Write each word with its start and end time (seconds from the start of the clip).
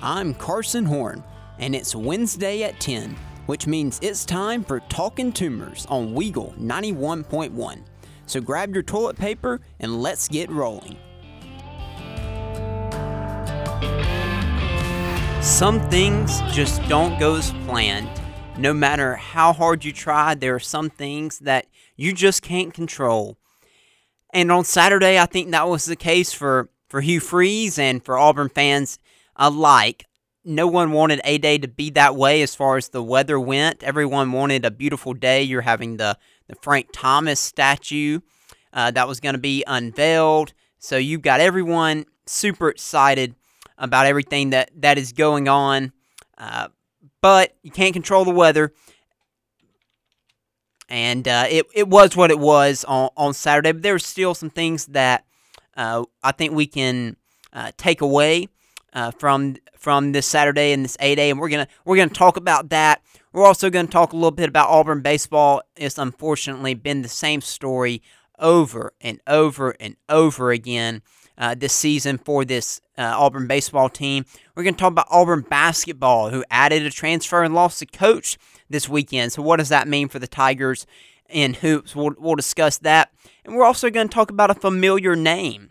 I'm 0.00 0.32
Carson 0.32 0.84
Horn, 0.84 1.24
and 1.58 1.74
it's 1.74 1.92
Wednesday 1.92 2.62
at 2.62 2.78
10, 2.78 3.16
which 3.46 3.66
means 3.66 3.98
it's 4.00 4.24
time 4.24 4.62
for 4.62 4.78
Talking 4.78 5.32
Toomers 5.32 5.86
on 5.86 6.14
Weagle 6.14 6.56
91.1. 6.56 7.80
So 8.24 8.40
grab 8.40 8.74
your 8.74 8.84
toilet 8.84 9.18
paper 9.18 9.60
and 9.80 10.00
let's 10.00 10.28
get 10.28 10.50
rolling. 10.50 10.96
Some 15.42 15.80
things 15.90 16.42
just 16.52 16.80
don't 16.88 17.18
go 17.18 17.34
as 17.34 17.50
planned. 17.66 18.08
No 18.56 18.72
matter 18.72 19.16
how 19.16 19.52
hard 19.52 19.84
you 19.84 19.92
try, 19.92 20.36
there 20.36 20.54
are 20.54 20.60
some 20.60 20.90
things 20.90 21.40
that 21.40 21.66
you 21.96 22.12
just 22.12 22.40
can't 22.42 22.72
control. 22.72 23.36
And 24.32 24.52
on 24.52 24.62
Saturday, 24.62 25.18
I 25.18 25.26
think 25.26 25.50
that 25.50 25.68
was 25.68 25.86
the 25.86 25.96
case 25.96 26.32
for, 26.32 26.68
for 26.88 27.00
Hugh 27.00 27.18
Freeze 27.18 27.80
and 27.80 28.04
for 28.04 28.16
Auburn 28.16 28.48
fans 28.48 29.00
alike. 29.38 30.04
No 30.44 30.66
one 30.66 30.92
wanted 30.92 31.20
A 31.24 31.38
Day 31.38 31.58
to 31.58 31.68
be 31.68 31.90
that 31.90 32.16
way 32.16 32.42
as 32.42 32.54
far 32.54 32.76
as 32.76 32.88
the 32.88 33.02
weather 33.02 33.38
went. 33.38 33.82
Everyone 33.82 34.32
wanted 34.32 34.64
a 34.64 34.70
beautiful 34.70 35.12
day. 35.12 35.42
You're 35.42 35.60
having 35.60 35.98
the, 35.98 36.16
the 36.46 36.56
Frank 36.62 36.88
Thomas 36.92 37.38
statue 37.38 38.20
uh, 38.72 38.90
that 38.92 39.06
was 39.06 39.20
going 39.20 39.34
to 39.34 39.40
be 39.40 39.62
unveiled. 39.66 40.54
So 40.78 40.96
you've 40.96 41.22
got 41.22 41.40
everyone 41.40 42.06
super 42.26 42.68
excited 42.68 43.34
about 43.76 44.06
everything 44.06 44.50
that, 44.50 44.70
that 44.76 44.96
is 44.96 45.12
going 45.12 45.48
on. 45.48 45.92
Uh, 46.36 46.68
but 47.20 47.56
you 47.62 47.70
can't 47.70 47.92
control 47.92 48.24
the 48.24 48.30
weather. 48.30 48.72
And 50.88 51.28
uh, 51.28 51.46
it, 51.50 51.66
it 51.74 51.88
was 51.88 52.16
what 52.16 52.30
it 52.30 52.38
was 52.38 52.84
on, 52.84 53.10
on 53.16 53.34
Saturday. 53.34 53.72
But 53.72 53.82
there's 53.82 54.06
still 54.06 54.34
some 54.34 54.50
things 54.50 54.86
that 54.86 55.26
uh, 55.76 56.04
I 56.22 56.32
think 56.32 56.54
we 56.54 56.66
can 56.66 57.16
uh, 57.52 57.72
take 57.76 58.00
away 58.00 58.48
uh, 58.98 59.12
from 59.12 59.56
from 59.76 60.10
this 60.10 60.26
Saturday 60.26 60.72
and 60.72 60.84
this 60.84 60.96
A 60.98 61.14
Day, 61.14 61.30
and 61.30 61.38
we're 61.38 61.48
gonna 61.48 61.68
we're 61.84 61.96
gonna 61.96 62.10
talk 62.10 62.36
about 62.36 62.70
that. 62.70 63.00
We're 63.32 63.46
also 63.46 63.70
gonna 63.70 63.86
talk 63.86 64.12
a 64.12 64.16
little 64.16 64.32
bit 64.32 64.48
about 64.48 64.68
Auburn 64.68 65.02
baseball. 65.02 65.62
It's 65.76 65.98
unfortunately 65.98 66.74
been 66.74 67.02
the 67.02 67.08
same 67.08 67.40
story 67.40 68.02
over 68.40 68.92
and 69.00 69.20
over 69.26 69.70
and 69.78 69.96
over 70.08 70.50
again 70.50 71.02
uh, 71.36 71.54
this 71.54 71.72
season 71.72 72.18
for 72.18 72.44
this 72.44 72.80
uh, 72.96 73.14
Auburn 73.16 73.46
baseball 73.46 73.88
team. 73.88 74.24
We're 74.54 74.64
going 74.64 74.74
to 74.74 74.80
talk 74.80 74.92
about 74.92 75.06
Auburn 75.10 75.42
basketball, 75.42 76.30
who 76.30 76.44
added 76.50 76.82
a 76.82 76.90
transfer 76.90 77.42
and 77.42 77.54
lost 77.54 77.80
a 77.82 77.86
coach 77.86 78.36
this 78.68 78.88
weekend. 78.88 79.32
So, 79.32 79.42
what 79.42 79.56
does 79.58 79.68
that 79.68 79.88
mean 79.88 80.08
for 80.08 80.18
the 80.18 80.26
Tigers 80.26 80.86
in 81.28 81.54
hoops? 81.54 81.94
We'll, 81.94 82.14
we'll 82.18 82.34
discuss 82.34 82.78
that. 82.78 83.12
And 83.44 83.54
we're 83.54 83.64
also 83.64 83.90
going 83.90 84.08
to 84.08 84.14
talk 84.14 84.30
about 84.30 84.50
a 84.50 84.54
familiar 84.54 85.14
name. 85.14 85.70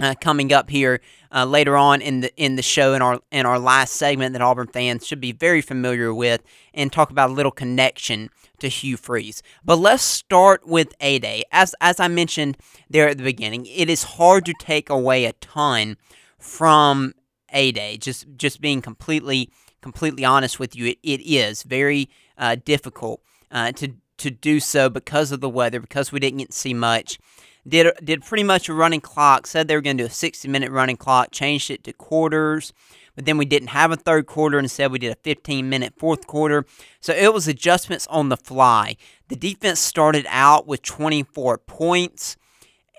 Uh, 0.00 0.14
coming 0.22 0.54
up 0.54 0.70
here 0.70 1.02
uh, 1.34 1.44
later 1.44 1.76
on 1.76 2.00
in 2.00 2.20
the 2.20 2.34
in 2.42 2.56
the 2.56 2.62
show 2.62 2.94
in 2.94 3.02
our 3.02 3.20
in 3.30 3.44
our 3.44 3.58
last 3.58 3.92
segment 3.92 4.32
that 4.32 4.40
Auburn 4.40 4.66
fans 4.66 5.06
should 5.06 5.20
be 5.20 5.32
very 5.32 5.60
familiar 5.60 6.14
with, 6.14 6.42
and 6.72 6.90
talk 6.90 7.10
about 7.10 7.28
a 7.28 7.32
little 7.34 7.52
connection 7.52 8.30
to 8.58 8.68
Hugh 8.68 8.96
Freeze. 8.96 9.42
But 9.62 9.76
let's 9.76 10.02
start 10.02 10.66
with 10.66 10.94
A 11.00 11.18
Day. 11.18 11.44
As 11.52 11.74
as 11.78 12.00
I 12.00 12.08
mentioned 12.08 12.56
there 12.88 13.06
at 13.06 13.18
the 13.18 13.22
beginning, 13.22 13.66
it 13.66 13.90
is 13.90 14.02
hard 14.02 14.46
to 14.46 14.54
take 14.58 14.88
away 14.88 15.26
a 15.26 15.34
ton 15.34 15.98
from 16.38 17.12
A 17.50 17.70
Day. 17.70 17.98
Just 17.98 18.26
just 18.36 18.62
being 18.62 18.80
completely 18.80 19.50
completely 19.82 20.24
honest 20.24 20.58
with 20.58 20.74
you, 20.74 20.86
it, 20.86 20.98
it 21.02 21.20
is 21.20 21.64
very 21.64 22.08
uh, 22.38 22.56
difficult 22.64 23.20
uh, 23.50 23.72
to 23.72 23.92
to 24.16 24.30
do 24.30 24.58
so 24.58 24.88
because 24.88 25.32
of 25.32 25.42
the 25.42 25.50
weather, 25.50 25.80
because 25.80 26.12
we 26.12 26.18
didn't 26.18 26.38
get 26.38 26.50
to 26.50 26.56
see 26.56 26.72
much. 26.72 27.18
Did 27.66 27.92
did 28.02 28.24
pretty 28.24 28.44
much 28.44 28.68
a 28.68 28.74
running 28.74 29.00
clock. 29.00 29.46
Said 29.46 29.68
they 29.68 29.76
were 29.76 29.80
going 29.80 29.96
to 29.98 30.04
do 30.04 30.08
a 30.08 30.10
60 30.10 30.48
minute 30.48 30.70
running 30.70 30.96
clock. 30.96 31.30
Changed 31.30 31.70
it 31.70 31.84
to 31.84 31.92
quarters 31.92 32.72
but 33.14 33.26
then 33.26 33.38
we 33.38 33.44
didn't 33.44 33.68
have 33.68 33.90
a 33.90 33.96
third 33.96 34.26
quarter. 34.26 34.58
Instead, 34.58 34.90
we 34.90 34.98
did 34.98 35.12
a 35.12 35.16
15 35.16 35.68
minute 35.68 35.94
fourth 35.96 36.26
quarter. 36.26 36.64
So 37.00 37.12
it 37.12 37.32
was 37.32 37.48
adjustments 37.48 38.06
on 38.08 38.28
the 38.28 38.36
fly. 38.36 38.96
The 39.28 39.36
defense 39.36 39.80
started 39.80 40.26
out 40.28 40.66
with 40.66 40.82
24 40.82 41.58
points, 41.58 42.36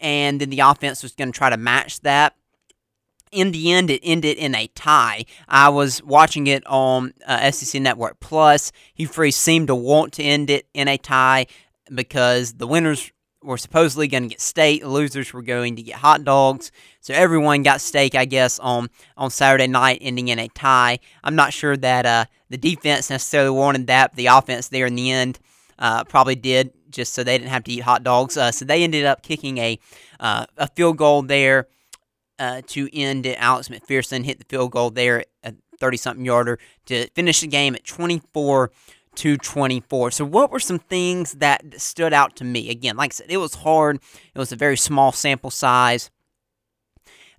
and 0.02 0.40
then 0.40 0.50
the 0.50 0.60
offense 0.60 1.04
was 1.04 1.14
going 1.14 1.32
to 1.32 1.38
try 1.38 1.50
to 1.50 1.58
match 1.58 2.02
that. 2.02 2.36
In 3.32 3.52
the 3.52 3.72
end, 3.72 3.90
it 3.90 4.02
ended 4.04 4.38
in 4.38 4.54
a 4.54 4.68
tie. 4.68 5.26
I 5.48 5.70
was 5.70 6.04
watching 6.04 6.46
it 6.46 6.64
on 6.68 7.14
uh, 7.26 7.50
SEC 7.50 7.82
Network 7.82 8.20
Plus. 8.20 8.72
Hugh 8.94 9.08
Freeze 9.08 9.36
seemed 9.36 9.68
to 9.68 9.76
want 9.76 10.14
to 10.14 10.24
end 10.24 10.52
it 10.52 10.68
in 10.76 10.88
a 10.88 11.00
tie 11.00 11.48
because 11.92 12.54
the 12.54 12.68
winners 12.68 13.12
were 13.44 13.58
supposedly 13.58 14.08
going 14.08 14.24
to 14.24 14.30
get 14.30 14.42
steak. 14.42 14.82
The 14.82 14.90
losers 14.90 15.34
were 15.34 15.42
going 15.42 15.76
to 15.76 15.82
get 15.82 15.96
hot 15.96 16.24
dogs. 16.24 16.72
So 17.02 17.14
everyone 17.14 17.64
got 17.64 17.82
steak, 17.82 18.16
I 18.16 18.26
guess, 18.26 18.60
on 18.60 18.90
on 19.18 19.30
Saturday 19.30 19.68
night, 19.68 20.00
ending 20.02 20.30
in 20.30 20.40
a 20.40 20.48
tie. 20.50 21.00
I'm 21.24 21.36
not 21.36 21.54
sure 21.54 21.76
that 21.78 22.06
uh, 22.06 22.26
the 22.50 22.58
defense 22.58 23.10
necessarily 23.10 23.52
wanted 23.52 23.88
that. 23.88 24.12
But 24.12 24.18
the 24.18 24.28
offense 24.28 24.70
there 24.70 24.86
in 24.86 24.96
the 24.96 25.12
end 25.12 25.40
uh, 25.80 26.04
probably 26.06 26.36
did, 26.36 26.72
just 26.90 27.14
so 27.14 27.24
they 27.24 27.38
didn't 27.38 27.52
have 27.52 27.64
to 27.66 27.72
eat 27.72 27.80
hot 27.80 28.04
dogs. 28.04 28.38
Uh, 28.38 28.52
so 28.52 28.66
they 28.66 28.84
ended 28.84 29.06
up 29.06 29.22
kicking 29.22 29.58
a 29.58 29.80
uh, 30.20 30.46
a 30.58 30.68
field 30.68 30.98
goal 30.98 31.22
there 31.22 31.68
uh, 32.40 32.62
to 32.68 32.90
end 32.94 33.26
it. 33.26 33.38
Alex 33.40 33.70
McPherson 33.70 34.24
hit 34.24 34.40
the 34.40 34.46
field 34.46 34.72
goal 34.72 34.90
there, 34.90 35.26
a 35.44 35.54
30 35.80 35.98
something 35.98 36.26
yarder 36.26 36.60
to 36.86 37.08
finish 37.10 37.42
the 37.42 37.48
game 37.48 37.76
at 37.76 37.84
24- 37.84 38.70
224. 39.16 40.12
So, 40.12 40.26
what 40.26 40.52
were 40.52 40.60
some 40.60 40.80
things 40.80 41.34
that 41.34 41.80
stood 41.82 42.14
out 42.14 42.36
to 42.38 42.44
me? 42.44 42.70
Again, 42.70 42.96
like 42.96 43.12
I 43.12 43.16
said, 43.16 43.28
it 43.30 43.38
was 43.38 43.56
hard, 43.56 44.00
it 44.34 44.40
was 44.40 44.52
a 44.52 44.58
very 44.58 44.78
small 44.78 45.12
sample 45.12 45.52
size. 45.52 46.10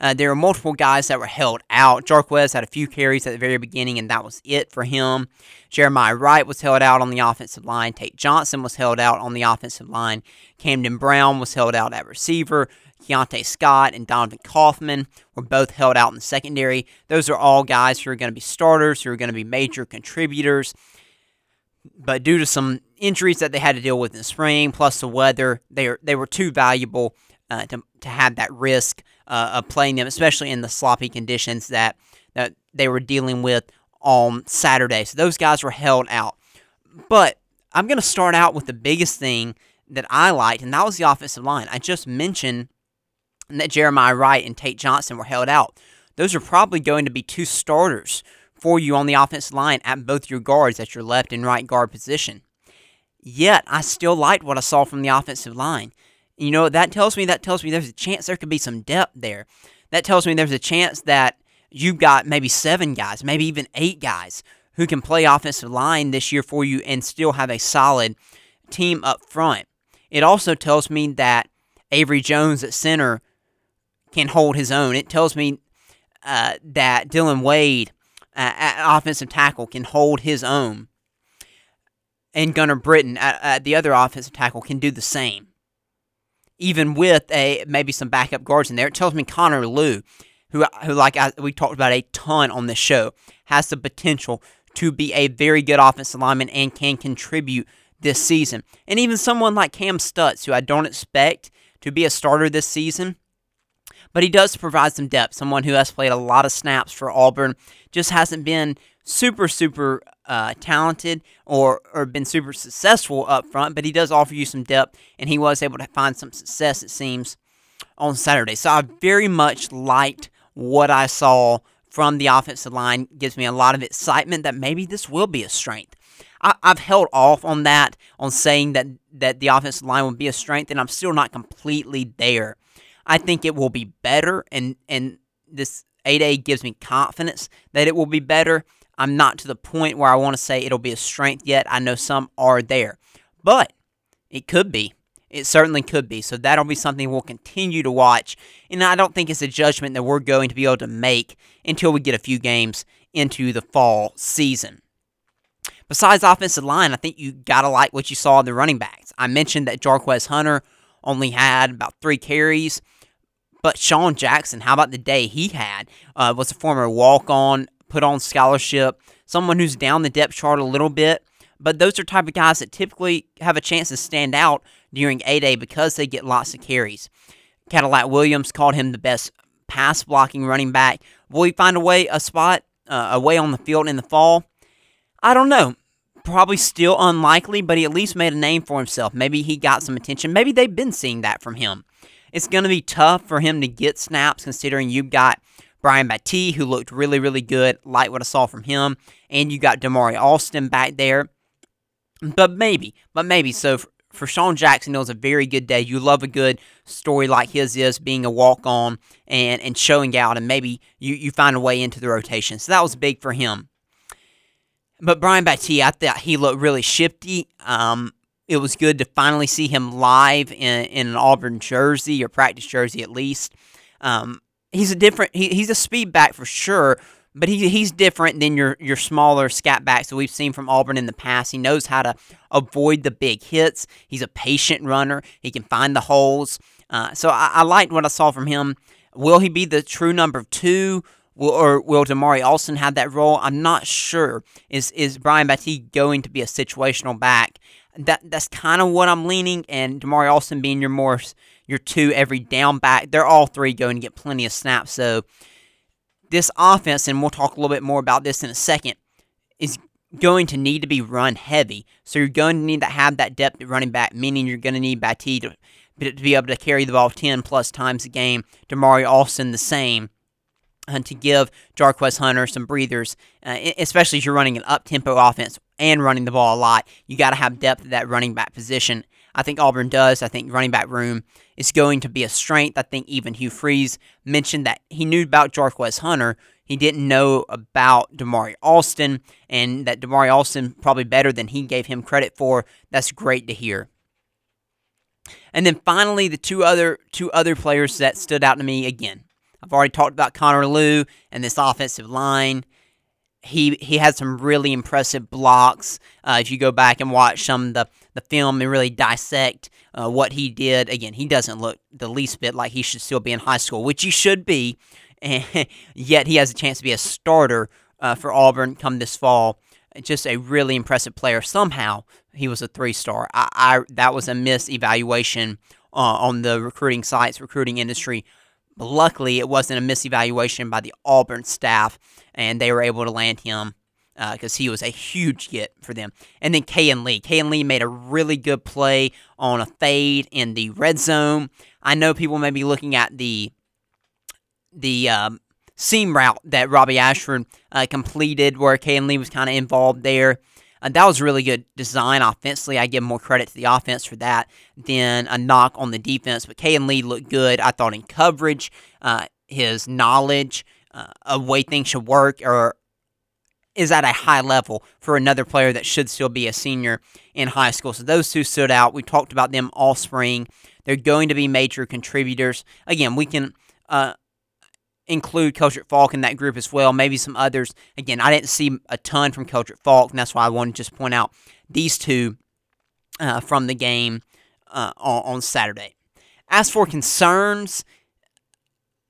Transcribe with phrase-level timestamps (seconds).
[0.00, 2.04] Uh, there were multiple guys that were held out.
[2.04, 5.28] Jarquez had a few carries at the very beginning, and that was it for him.
[5.70, 7.92] Jeremiah Wright was held out on the offensive line.
[7.92, 10.22] Tate Johnson was held out on the offensive line.
[10.58, 12.68] Camden Brown was held out at receiver.
[13.02, 16.86] Keionte Scott and Donovan Kaufman were both held out in the secondary.
[17.08, 19.44] Those are all guys who are going to be starters, who are going to be
[19.44, 20.74] major contributors
[21.98, 25.00] but due to some injuries that they had to deal with in the spring, plus
[25.00, 27.14] the weather, they are, they were too valuable
[27.50, 31.68] uh, to, to have that risk uh, of playing them, especially in the sloppy conditions
[31.68, 31.96] that,
[32.34, 33.64] that they were dealing with
[34.00, 35.04] on Saturday.
[35.04, 36.36] So those guys were held out.
[37.08, 37.38] But
[37.72, 39.54] I'm going to start out with the biggest thing
[39.88, 41.68] that I liked, and that was the offensive line.
[41.70, 42.68] I just mentioned
[43.50, 45.78] that Jeremiah Wright and Tate Johnson were held out.
[46.16, 48.22] Those are probably going to be two starters
[48.64, 51.66] for you on the offensive line at both your guards at your left and right
[51.66, 52.40] guard position.
[53.20, 55.92] Yet, I still liked what I saw from the offensive line.
[56.38, 58.80] You know, that tells me that tells me there's a chance there could be some
[58.80, 59.44] depth there.
[59.90, 61.38] That tells me there's a chance that
[61.70, 64.42] you've got maybe seven guys, maybe even eight guys
[64.76, 68.16] who can play offensive line this year for you and still have a solid
[68.70, 69.68] team up front.
[70.10, 71.50] It also tells me that
[71.92, 73.20] Avery Jones at center
[74.10, 74.96] can hold his own.
[74.96, 75.58] It tells me
[76.24, 77.92] uh, that Dylan Wade
[78.34, 80.88] at offensive tackle can hold his own,
[82.32, 85.48] and Gunnar Britton at, at the other offensive tackle can do the same.
[86.58, 90.02] Even with a maybe some backup guards in there, it tells me Connor Lew,
[90.50, 93.12] who who like I, we talked about a ton on this show,
[93.46, 94.42] has the potential
[94.74, 97.66] to be a very good offensive lineman and can contribute
[98.00, 98.62] this season.
[98.86, 102.66] And even someone like Cam Stutts, who I don't expect to be a starter this
[102.66, 103.16] season,
[104.14, 105.34] but he does provide some depth.
[105.34, 107.56] Someone who has played a lot of snaps for Auburn,
[107.92, 113.84] just hasn't been super, super uh, talented or, or been super successful up front, but
[113.84, 116.90] he does offer you some depth, and he was able to find some success, it
[116.90, 117.36] seems,
[117.98, 118.54] on Saturday.
[118.54, 121.58] So I very much liked what I saw
[121.90, 125.44] from the offensive line gives me a lot of excitement that maybe this will be
[125.44, 125.96] a strength.
[126.40, 130.28] I, have held off on that, on saying that, that the offensive line will be
[130.28, 132.56] a strength, and I'm still not completely there.
[133.06, 135.18] I think it will be better, and, and
[135.50, 138.64] this 8A gives me confidence that it will be better.
[138.96, 141.66] I'm not to the point where I want to say it'll be a strength yet.
[141.68, 142.98] I know some are there,
[143.42, 143.72] but
[144.30, 144.94] it could be.
[145.30, 146.22] It certainly could be.
[146.22, 148.36] So that'll be something we'll continue to watch.
[148.70, 151.36] And I don't think it's a judgment that we're going to be able to make
[151.64, 154.80] until we get a few games into the fall season.
[155.88, 158.78] Besides offensive line, I think you got to like what you saw in the running
[158.78, 159.12] backs.
[159.18, 160.62] I mentioned that Jarquez Hunter
[161.02, 162.80] only had about three carries,
[163.64, 165.88] but Sean Jackson, how about the day he had?
[166.14, 170.58] Uh, was a former walk on, put on scholarship, someone who's down the depth chart
[170.58, 171.24] a little bit.
[171.58, 174.62] But those are type of guys that typically have a chance to stand out
[174.92, 177.08] during A Day because they get lots of carries.
[177.70, 179.32] Cadillac Williams called him the best
[179.66, 181.00] pass blocking running back.
[181.30, 184.02] Will he find a way, a spot, uh, a way on the field in the
[184.02, 184.44] fall?
[185.22, 185.74] I don't know.
[186.22, 189.14] Probably still unlikely, but he at least made a name for himself.
[189.14, 190.34] Maybe he got some attention.
[190.34, 191.86] Maybe they've been seeing that from him.
[192.34, 195.40] It's going to be tough for him to get snaps considering you've got
[195.80, 198.96] Brian Battie, who looked really, really good, like what I saw from him,
[199.30, 201.28] and you got Damari Alston back there.
[202.20, 203.52] But maybe, but maybe.
[203.52, 203.78] So
[204.12, 205.80] for Sean Jackson, it was a very good day.
[205.80, 208.98] You love a good story like his is, being a walk on
[209.28, 212.58] and, and showing out, and maybe you, you find a way into the rotation.
[212.58, 213.68] So that was big for him.
[215.00, 217.48] But Brian Battie, I thought he looked really shifty.
[217.64, 218.12] Um,
[218.48, 222.66] it was good to finally see him live in, in an Auburn jersey or practice
[222.66, 223.54] jersey at least.
[224.00, 224.40] Um,
[224.72, 226.98] he's a different, he, he's a speed back for sure,
[227.34, 230.98] but he, he's different than your, your smaller scat backs that we've seen from Auburn
[230.98, 231.52] in the past.
[231.52, 232.14] He knows how to
[232.50, 233.86] avoid the big hits.
[234.06, 235.22] He's a patient runner.
[235.40, 236.58] He can find the holes.
[236.90, 238.76] Uh, so I, I liked what I saw from him.
[239.14, 241.02] Will he be the true number two?
[241.34, 243.38] Will, or will Damari Alston have that role?
[243.42, 244.44] I'm not sure.
[244.70, 247.58] Is is Brian Battie going to be a situational back?
[247.96, 249.64] That that's kind of what I'm leaning.
[249.68, 251.20] And Damari Alston being your more
[251.66, 254.92] your two every down back, they're all three going to get plenty of snaps.
[254.92, 255.22] So
[256.30, 258.94] this offense, and we'll talk a little bit more about this in a second,
[259.58, 259.78] is
[260.18, 261.86] going to need to be run heavy.
[262.04, 264.74] So you're going to need to have that depth at running back, meaning you're going
[264.74, 265.54] to need Battie to,
[266.00, 268.44] to be able to carry the ball 10 plus times a game.
[268.68, 270.10] Damari Alston the same.
[270.86, 275.16] And to give Jarquez Hunter some breathers, uh, especially if you're running an up tempo
[275.16, 278.34] offense and running the ball a lot, you got to have depth at that running
[278.34, 279.04] back position.
[279.34, 280.22] I think Auburn does.
[280.22, 281.24] I think running back room
[281.56, 282.78] is going to be a strength.
[282.78, 286.36] I think even Hugh Freeze mentioned that he knew about Jarquez Hunter.
[286.64, 289.20] He didn't know about Damari Alston,
[289.50, 292.64] and that Damari Alston probably better than he gave him credit for.
[292.90, 293.88] That's great to hear.
[295.52, 299.23] And then finally, the two other two other players that stood out to me again.
[299.64, 302.64] I've already talked about Connor Lew and this offensive line
[303.44, 305.98] he he had some really impressive blocks.
[306.24, 310.08] Uh, if you go back and watch some the, the film and really dissect uh,
[310.08, 313.32] what he did, again, he doesn't look the least bit like he should still be
[313.32, 314.78] in high school, which he should be.
[315.20, 315.44] And
[315.94, 317.68] yet he has a chance to be a starter
[318.00, 319.58] uh, for Auburn come this fall.
[320.02, 321.40] Just a really impressive player.
[321.40, 323.28] Somehow he was a three star.
[323.32, 325.58] I, I that was a miss evaluation
[325.92, 328.24] uh, on the recruiting sites, recruiting industry.
[328.76, 331.98] But luckily, it wasn't a misevaluation by the Auburn staff
[332.34, 333.74] and they were able to land him
[334.14, 336.12] because uh, he was a huge get for them.
[336.40, 337.20] And then Kayin Lee.
[337.20, 341.50] Kayin Lee made a really good play on a fade in the red zone.
[341.82, 343.50] I know people may be looking at the
[344.76, 345.40] the um,
[345.76, 350.38] seam route that Robbie Ashford uh, completed, where Kayin Lee was kind of involved there.
[350.84, 352.78] Uh, that was really good design offensively.
[352.78, 356.44] I give more credit to the offense for that than a knock on the defense.
[356.44, 357.58] But Kayin Lee looked good.
[357.58, 362.76] I thought in coverage, uh, his knowledge uh, of way things should work or
[363.74, 367.00] is at a high level for another player that should still be a senior
[367.32, 367.92] in high school.
[367.92, 368.94] So those two stood out.
[368.94, 370.46] We talked about them all spring.
[370.84, 372.62] They're going to be major contributors.
[372.86, 373.54] Again, we can
[373.88, 374.14] uh,
[375.06, 376.92] include Keldric Falk in that group as well.
[376.92, 377.74] Maybe some others.
[377.98, 380.78] Again, I didn't see a ton from Keldric Falk, and that's why I wanted to
[380.78, 381.32] just point out
[381.68, 382.36] these two
[383.20, 384.22] uh, from the game
[384.70, 385.94] uh, on, on Saturday.
[386.48, 387.84] As for concerns,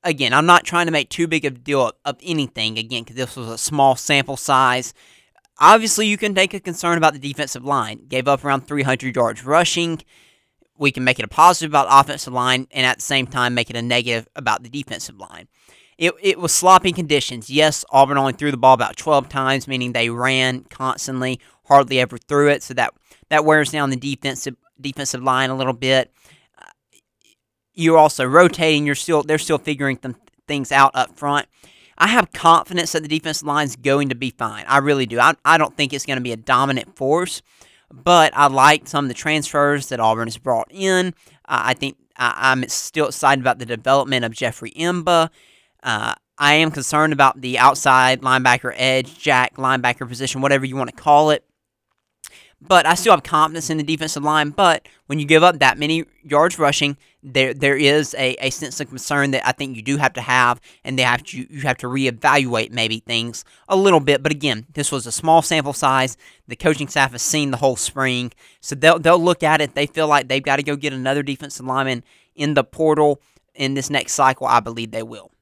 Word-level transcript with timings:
again, 0.02 0.32
I'm 0.32 0.46
not 0.46 0.64
trying 0.64 0.86
to 0.86 0.92
make 0.92 1.08
too 1.08 1.26
big 1.26 1.44
of 1.44 1.54
a 1.54 1.58
deal 1.58 1.88
of, 1.88 1.94
of 2.04 2.16
anything, 2.22 2.78
again, 2.78 3.02
because 3.02 3.16
this 3.16 3.36
was 3.36 3.48
a 3.48 3.58
small 3.58 3.96
sample 3.96 4.36
size. 4.36 4.94
Obviously, 5.58 6.06
you 6.06 6.16
can 6.16 6.34
take 6.34 6.54
a 6.54 6.60
concern 6.60 6.98
about 6.98 7.12
the 7.12 7.18
defensive 7.18 7.64
line. 7.64 8.06
Gave 8.08 8.28
up 8.28 8.44
around 8.44 8.66
300 8.66 9.14
yards 9.14 9.44
rushing. 9.44 10.02
We 10.76 10.90
can 10.90 11.04
make 11.04 11.20
it 11.20 11.24
a 11.24 11.28
positive 11.28 11.70
about 11.70 11.86
offensive 11.88 12.32
line 12.32 12.66
and 12.72 12.84
at 12.84 12.96
the 12.96 13.02
same 13.02 13.28
time 13.28 13.54
make 13.54 13.70
it 13.70 13.76
a 13.76 13.82
negative 13.82 14.28
about 14.34 14.64
the 14.64 14.68
defensive 14.68 15.16
line. 15.16 15.46
It, 15.96 16.12
it 16.20 16.38
was 16.38 16.52
sloppy 16.52 16.92
conditions. 16.92 17.48
Yes, 17.48 17.84
Auburn 17.90 18.18
only 18.18 18.32
threw 18.32 18.50
the 18.50 18.56
ball 18.56 18.74
about 18.74 18.96
12 18.96 19.28
times, 19.28 19.68
meaning 19.68 19.92
they 19.92 20.10
ran 20.10 20.64
constantly, 20.64 21.40
hardly 21.66 22.00
ever 22.00 22.18
threw 22.18 22.48
it. 22.48 22.62
So 22.62 22.74
that, 22.74 22.94
that 23.28 23.44
wears 23.44 23.70
down 23.70 23.90
the 23.90 23.96
defensive 23.96 24.56
defensive 24.80 25.22
line 25.22 25.50
a 25.50 25.56
little 25.56 25.72
bit 25.72 26.10
you're 27.74 27.98
also 27.98 28.24
rotating. 28.24 28.86
You're 28.86 28.94
still 28.94 29.22
they're 29.22 29.38
still 29.38 29.58
figuring 29.58 29.98
th- 29.98 30.14
things 30.46 30.72
out 30.72 30.92
up 30.94 31.16
front. 31.16 31.46
I 31.98 32.08
have 32.08 32.32
confidence 32.32 32.92
that 32.92 33.02
the 33.02 33.08
defensive 33.08 33.46
line 33.46 33.66
is 33.66 33.76
going 33.76 34.08
to 34.08 34.14
be 34.14 34.30
fine. 34.30 34.64
I 34.66 34.78
really 34.78 35.06
do. 35.06 35.20
I, 35.20 35.34
I 35.44 35.58
don't 35.58 35.76
think 35.76 35.92
it's 35.92 36.06
going 36.06 36.16
to 36.16 36.22
be 36.22 36.32
a 36.32 36.36
dominant 36.36 36.96
force, 36.96 37.40
but 37.92 38.32
I 38.36 38.48
like 38.48 38.88
some 38.88 39.04
of 39.04 39.08
the 39.08 39.14
transfers 39.14 39.88
that 39.88 40.00
Auburn 40.00 40.26
has 40.26 40.38
brought 40.38 40.68
in. 40.70 41.08
Uh, 41.44 41.62
I 41.66 41.74
think 41.74 41.96
I, 42.16 42.52
am 42.52 42.68
still 42.68 43.06
excited 43.06 43.40
about 43.40 43.60
the 43.60 43.66
development 43.66 44.24
of 44.24 44.32
Jeffrey 44.32 44.72
M'ba. 44.72 45.30
Uh, 45.84 46.14
I 46.38 46.54
am 46.54 46.70
concerned 46.70 47.12
about 47.12 47.40
the 47.40 47.58
outside 47.58 48.22
linebacker, 48.22 48.72
edge, 48.76 49.18
jack, 49.18 49.56
linebacker 49.56 50.08
position, 50.08 50.40
whatever 50.40 50.64
you 50.64 50.76
want 50.76 50.90
to 50.90 50.96
call 50.96 51.30
it. 51.30 51.44
But 52.66 52.86
I 52.86 52.94
still 52.94 53.12
have 53.12 53.22
confidence 53.22 53.68
in 53.68 53.76
the 53.76 53.82
defensive 53.82 54.24
line. 54.24 54.48
But 54.48 54.88
when 55.06 55.18
you 55.18 55.26
give 55.26 55.42
up 55.42 55.58
that 55.58 55.78
many 55.78 56.06
yards 56.22 56.58
rushing, 56.58 56.96
there 57.22 57.52
there 57.52 57.76
is 57.76 58.14
a, 58.14 58.34
a 58.40 58.48
sense 58.48 58.80
of 58.80 58.88
concern 58.88 59.32
that 59.32 59.46
I 59.46 59.52
think 59.52 59.76
you 59.76 59.82
do 59.82 59.98
have 59.98 60.14
to 60.14 60.22
have, 60.22 60.60
and 60.82 60.98
they 60.98 61.02
have 61.02 61.22
to 61.24 61.36
you 61.36 61.60
have 61.60 61.76
to 61.78 61.86
reevaluate 61.86 62.70
maybe 62.70 63.00
things 63.00 63.44
a 63.68 63.76
little 63.76 64.00
bit. 64.00 64.22
But 64.22 64.32
again, 64.32 64.66
this 64.72 64.90
was 64.90 65.06
a 65.06 65.12
small 65.12 65.42
sample 65.42 65.74
size. 65.74 66.16
The 66.48 66.56
coaching 66.56 66.88
staff 66.88 67.12
has 67.12 67.22
seen 67.22 67.50
the 67.50 67.58
whole 67.58 67.76
spring, 67.76 68.32
so 68.60 68.74
they'll 68.74 68.98
they'll 68.98 69.22
look 69.22 69.42
at 69.42 69.60
it. 69.60 69.74
They 69.74 69.86
feel 69.86 70.08
like 70.08 70.28
they've 70.28 70.42
got 70.42 70.56
to 70.56 70.62
go 70.62 70.74
get 70.74 70.94
another 70.94 71.22
defensive 71.22 71.66
lineman 71.66 72.02
in 72.34 72.54
the 72.54 72.64
portal 72.64 73.20
in 73.54 73.74
this 73.74 73.90
next 73.90 74.14
cycle. 74.14 74.46
I 74.46 74.60
believe 74.60 74.90
they 74.90 75.02
will. 75.02 75.33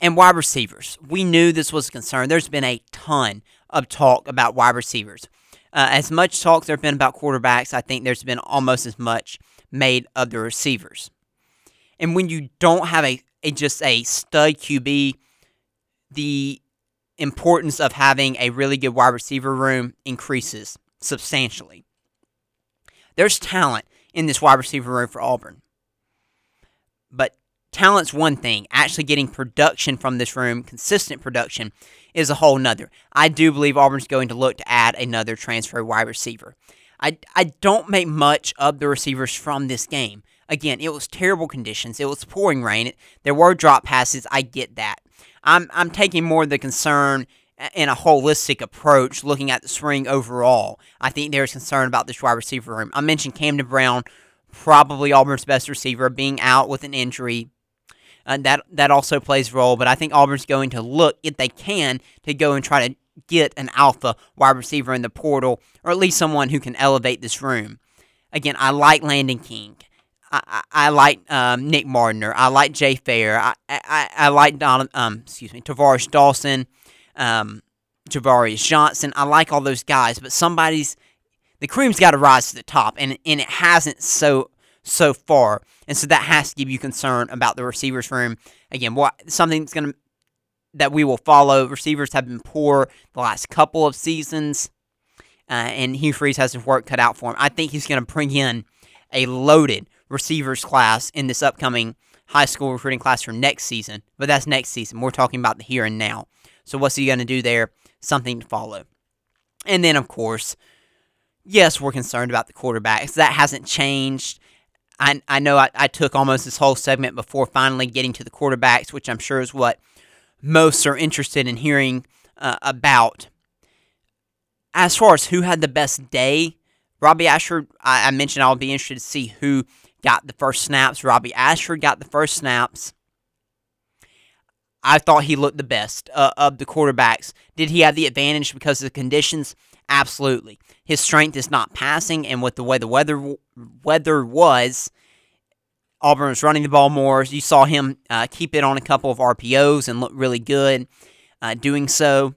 And 0.00 0.16
wide 0.16 0.36
receivers, 0.36 0.98
we 1.06 1.24
knew 1.24 1.52
this 1.52 1.72
was 1.72 1.88
a 1.88 1.92
concern. 1.92 2.28
There's 2.28 2.48
been 2.48 2.64
a 2.64 2.80
ton 2.90 3.42
of 3.70 3.88
talk 3.88 4.28
about 4.28 4.54
wide 4.54 4.74
receivers. 4.74 5.28
Uh, 5.72 5.88
as 5.90 6.10
much 6.10 6.40
talk 6.40 6.64
there 6.64 6.76
has 6.76 6.82
been 6.82 6.94
about 6.94 7.16
quarterbacks, 7.16 7.72
I 7.72 7.80
think 7.80 8.04
there's 8.04 8.22
been 8.22 8.38
almost 8.38 8.86
as 8.86 8.98
much 8.98 9.38
made 9.70 10.06
of 10.14 10.30
the 10.30 10.38
receivers. 10.38 11.10
And 11.98 12.14
when 12.14 12.28
you 12.28 12.50
don't 12.58 12.88
have 12.88 13.04
a, 13.04 13.20
a 13.42 13.50
just 13.50 13.82
a 13.82 14.02
stud 14.02 14.54
QB, 14.54 15.14
the 16.10 16.60
importance 17.18 17.80
of 17.80 17.92
having 17.92 18.36
a 18.36 18.50
really 18.50 18.76
good 18.76 18.88
wide 18.88 19.08
receiver 19.08 19.54
room 19.54 19.94
increases 20.04 20.78
substantially. 21.00 21.84
There's 23.16 23.38
talent 23.38 23.84
in 24.12 24.26
this 24.26 24.42
wide 24.42 24.54
receiver 24.54 24.92
room 24.92 25.08
for 25.08 25.20
Auburn. 25.20 25.62
But 27.10 27.36
talent's 27.74 28.14
one 28.14 28.36
thing. 28.36 28.66
Actually 28.70 29.04
getting 29.04 29.28
production 29.28 29.96
from 29.96 30.16
this 30.18 30.36
room, 30.36 30.62
consistent 30.62 31.20
production, 31.20 31.72
is 32.14 32.30
a 32.30 32.36
whole 32.36 32.56
nother. 32.56 32.90
I 33.12 33.28
do 33.28 33.52
believe 33.52 33.76
Auburn's 33.76 34.06
going 34.06 34.28
to 34.28 34.34
look 34.34 34.56
to 34.58 34.68
add 34.70 34.94
another 34.94 35.36
transfer 35.36 35.84
wide 35.84 36.06
receiver. 36.06 36.54
I, 37.00 37.18
I 37.34 37.52
don't 37.60 37.90
make 37.90 38.06
much 38.06 38.54
of 38.58 38.78
the 38.78 38.88
receivers 38.88 39.34
from 39.34 39.66
this 39.66 39.86
game. 39.86 40.22
Again, 40.48 40.80
it 40.80 40.92
was 40.92 41.08
terrible 41.08 41.48
conditions. 41.48 41.98
It 41.98 42.08
was 42.08 42.24
pouring 42.24 42.62
rain. 42.62 42.92
There 43.24 43.34
were 43.34 43.54
drop 43.54 43.84
passes. 43.84 44.26
I 44.30 44.42
get 44.42 44.76
that. 44.76 45.00
I'm, 45.42 45.68
I'm 45.72 45.90
taking 45.90 46.24
more 46.24 46.44
of 46.44 46.50
the 46.50 46.58
concern 46.58 47.26
in 47.74 47.88
a 47.88 47.94
holistic 47.94 48.60
approach, 48.60 49.24
looking 49.24 49.50
at 49.50 49.62
the 49.62 49.68
spring 49.68 50.06
overall. 50.06 50.78
I 51.00 51.10
think 51.10 51.32
there's 51.32 51.52
concern 51.52 51.88
about 51.88 52.06
this 52.06 52.22
wide 52.22 52.32
receiver 52.32 52.76
room. 52.76 52.90
I 52.94 53.00
mentioned 53.00 53.34
Camden 53.34 53.66
Brown, 53.66 54.04
probably 54.52 55.12
Auburn's 55.12 55.44
best 55.44 55.68
receiver, 55.68 56.08
being 56.08 56.40
out 56.40 56.68
with 56.68 56.84
an 56.84 56.94
injury. 56.94 57.50
Uh, 58.26 58.38
that 58.38 58.62
that 58.72 58.90
also 58.90 59.20
plays 59.20 59.52
a 59.52 59.56
role. 59.56 59.76
But 59.76 59.86
I 59.86 59.94
think 59.94 60.14
Auburn's 60.14 60.46
going 60.46 60.70
to 60.70 60.82
look, 60.82 61.18
if 61.22 61.36
they 61.36 61.48
can, 61.48 62.00
to 62.24 62.34
go 62.34 62.54
and 62.54 62.64
try 62.64 62.88
to 62.88 62.94
get 63.28 63.54
an 63.56 63.70
alpha 63.74 64.16
wide 64.36 64.56
receiver 64.56 64.92
in 64.94 65.02
the 65.02 65.10
portal, 65.10 65.60
or 65.82 65.90
at 65.90 65.98
least 65.98 66.18
someone 66.18 66.48
who 66.48 66.60
can 66.60 66.76
elevate 66.76 67.20
this 67.20 67.42
room. 67.42 67.78
Again, 68.32 68.56
I 68.58 68.70
like 68.70 69.02
Landen 69.02 69.38
King. 69.38 69.76
I, 70.32 70.62
I, 70.72 70.88
like 70.88 71.20
um, 71.30 71.68
Nick 71.68 71.86
Mardner. 71.86 72.32
I 72.34 72.48
like 72.48 72.72
Jay 72.72 72.96
Fair. 72.96 73.38
I, 73.38 73.54
I, 73.68 74.10
I 74.16 74.28
like 74.30 74.58
Don, 74.58 74.88
um, 74.92 75.22
excuse 75.24 75.52
me, 75.52 75.60
Tavares 75.60 76.10
Dawson, 76.10 76.66
um, 77.14 77.62
Ja'Varrius 78.10 78.66
Johnson. 78.66 79.12
I 79.14 79.22
like 79.24 79.52
all 79.52 79.60
those 79.60 79.84
guys, 79.84 80.18
but 80.18 80.32
somebody's 80.32 80.96
the 81.60 81.68
cream's 81.68 82.00
got 82.00 82.10
to 82.10 82.18
rise 82.18 82.50
to 82.50 82.56
the 82.56 82.62
top, 82.64 82.96
and 82.98 83.16
and 83.24 83.40
it 83.40 83.48
hasn't 83.48 84.02
so 84.02 84.50
so 84.84 85.12
far. 85.12 85.62
And 85.88 85.96
so 85.96 86.06
that 86.06 86.22
has 86.22 86.50
to 86.50 86.56
give 86.56 86.70
you 86.70 86.78
concern 86.78 87.28
about 87.30 87.56
the 87.56 87.64
receivers 87.64 88.10
room. 88.10 88.36
Again, 88.70 88.94
what 88.94 89.30
something 89.30 89.62
that's 89.62 89.74
going 89.74 89.92
to 89.92 89.94
that 90.74 90.92
we 90.92 91.04
will 91.04 91.16
follow. 91.16 91.66
Receivers 91.66 92.12
have 92.12 92.26
been 92.26 92.40
poor 92.40 92.88
the 93.12 93.20
last 93.20 93.48
couple 93.48 93.86
of 93.86 93.94
seasons, 93.94 94.70
uh, 95.48 95.52
and 95.52 95.96
Hugh 95.96 96.12
Freeze 96.12 96.36
has 96.36 96.52
his 96.52 96.66
work 96.66 96.84
cut 96.86 96.98
out 96.98 97.16
for 97.16 97.30
him. 97.30 97.36
I 97.38 97.48
think 97.48 97.70
he's 97.70 97.86
going 97.86 98.04
to 98.04 98.12
bring 98.12 98.30
in 98.30 98.64
a 99.12 99.26
loaded 99.26 99.88
receivers 100.08 100.64
class 100.64 101.10
in 101.10 101.28
this 101.28 101.42
upcoming 101.42 101.96
high 102.26 102.44
school 102.44 102.72
recruiting 102.72 102.98
class 102.98 103.22
for 103.22 103.32
next 103.32 103.64
season. 103.64 104.02
But 104.18 104.28
that's 104.28 104.46
next 104.46 104.70
season. 104.70 105.00
We're 105.00 105.10
talking 105.10 105.40
about 105.40 105.58
the 105.58 105.64
here 105.64 105.84
and 105.84 105.98
now. 105.98 106.26
So 106.64 106.78
what's 106.78 106.96
he 106.96 107.06
going 107.06 107.18
to 107.18 107.24
do 107.24 107.42
there? 107.42 107.70
Something 108.00 108.40
to 108.40 108.46
follow. 108.46 108.84
And 109.66 109.84
then, 109.84 109.96
of 109.96 110.08
course, 110.08 110.56
yes, 111.44 111.80
we're 111.80 111.92
concerned 111.92 112.30
about 112.30 112.46
the 112.46 112.52
quarterbacks. 112.52 113.14
That 113.14 113.32
hasn't 113.32 113.66
changed. 113.66 114.40
I, 114.98 115.20
I 115.28 115.38
know 115.38 115.56
I, 115.56 115.70
I 115.74 115.88
took 115.88 116.14
almost 116.14 116.44
this 116.44 116.56
whole 116.56 116.76
segment 116.76 117.16
before 117.16 117.46
finally 117.46 117.86
getting 117.86 118.12
to 118.14 118.24
the 118.24 118.30
quarterbacks, 118.30 118.92
which 118.92 119.08
I'm 119.08 119.18
sure 119.18 119.40
is 119.40 119.52
what 119.52 119.78
most 120.40 120.86
are 120.86 120.96
interested 120.96 121.48
in 121.48 121.56
hearing 121.56 122.06
uh, 122.38 122.56
about. 122.62 123.28
As 124.72 124.96
far 124.96 125.14
as 125.14 125.26
who 125.26 125.42
had 125.42 125.60
the 125.60 125.68
best 125.68 126.10
day, 126.10 126.56
Robbie 127.00 127.26
Ashford, 127.26 127.66
I, 127.80 128.08
I 128.08 128.10
mentioned 128.10 128.42
I'll 128.42 128.56
be 128.56 128.72
interested 128.72 128.94
to 128.94 129.00
see 129.00 129.34
who 129.40 129.64
got 130.02 130.26
the 130.26 130.32
first 130.34 130.62
snaps. 130.62 131.04
Robbie 131.04 131.34
Ashford 131.34 131.80
got 131.80 131.98
the 131.98 132.04
first 132.06 132.34
snaps. 132.34 132.92
I 134.82 134.98
thought 134.98 135.24
he 135.24 135.34
looked 135.34 135.56
the 135.56 135.64
best 135.64 136.10
uh, 136.14 136.32
of 136.36 136.58
the 136.58 136.66
quarterbacks. 136.66 137.32
Did 137.56 137.70
he 137.70 137.80
have 137.80 137.94
the 137.94 138.06
advantage 138.06 138.52
because 138.52 138.80
of 138.82 138.86
the 138.86 138.90
conditions? 138.90 139.56
Absolutely. 139.94 140.58
His 140.84 141.00
strength 141.00 141.36
is 141.36 141.52
not 141.52 141.72
passing, 141.72 142.26
and 142.26 142.42
with 142.42 142.56
the 142.56 142.64
way 142.64 142.78
the 142.78 142.88
weather 142.88 143.36
weather 143.84 144.24
was, 144.24 144.90
Auburn 146.00 146.30
was 146.30 146.42
running 146.42 146.64
the 146.64 146.68
ball 146.68 146.90
more. 146.90 147.22
You 147.22 147.40
saw 147.40 147.64
him 147.64 147.98
uh, 148.10 148.26
keep 148.28 148.56
it 148.56 148.64
on 148.64 148.76
a 148.76 148.80
couple 148.80 149.12
of 149.12 149.18
RPOs 149.18 149.86
and 149.86 150.00
look 150.00 150.10
really 150.12 150.40
good 150.40 150.88
uh, 151.40 151.54
doing 151.54 151.86
so. 151.86 152.34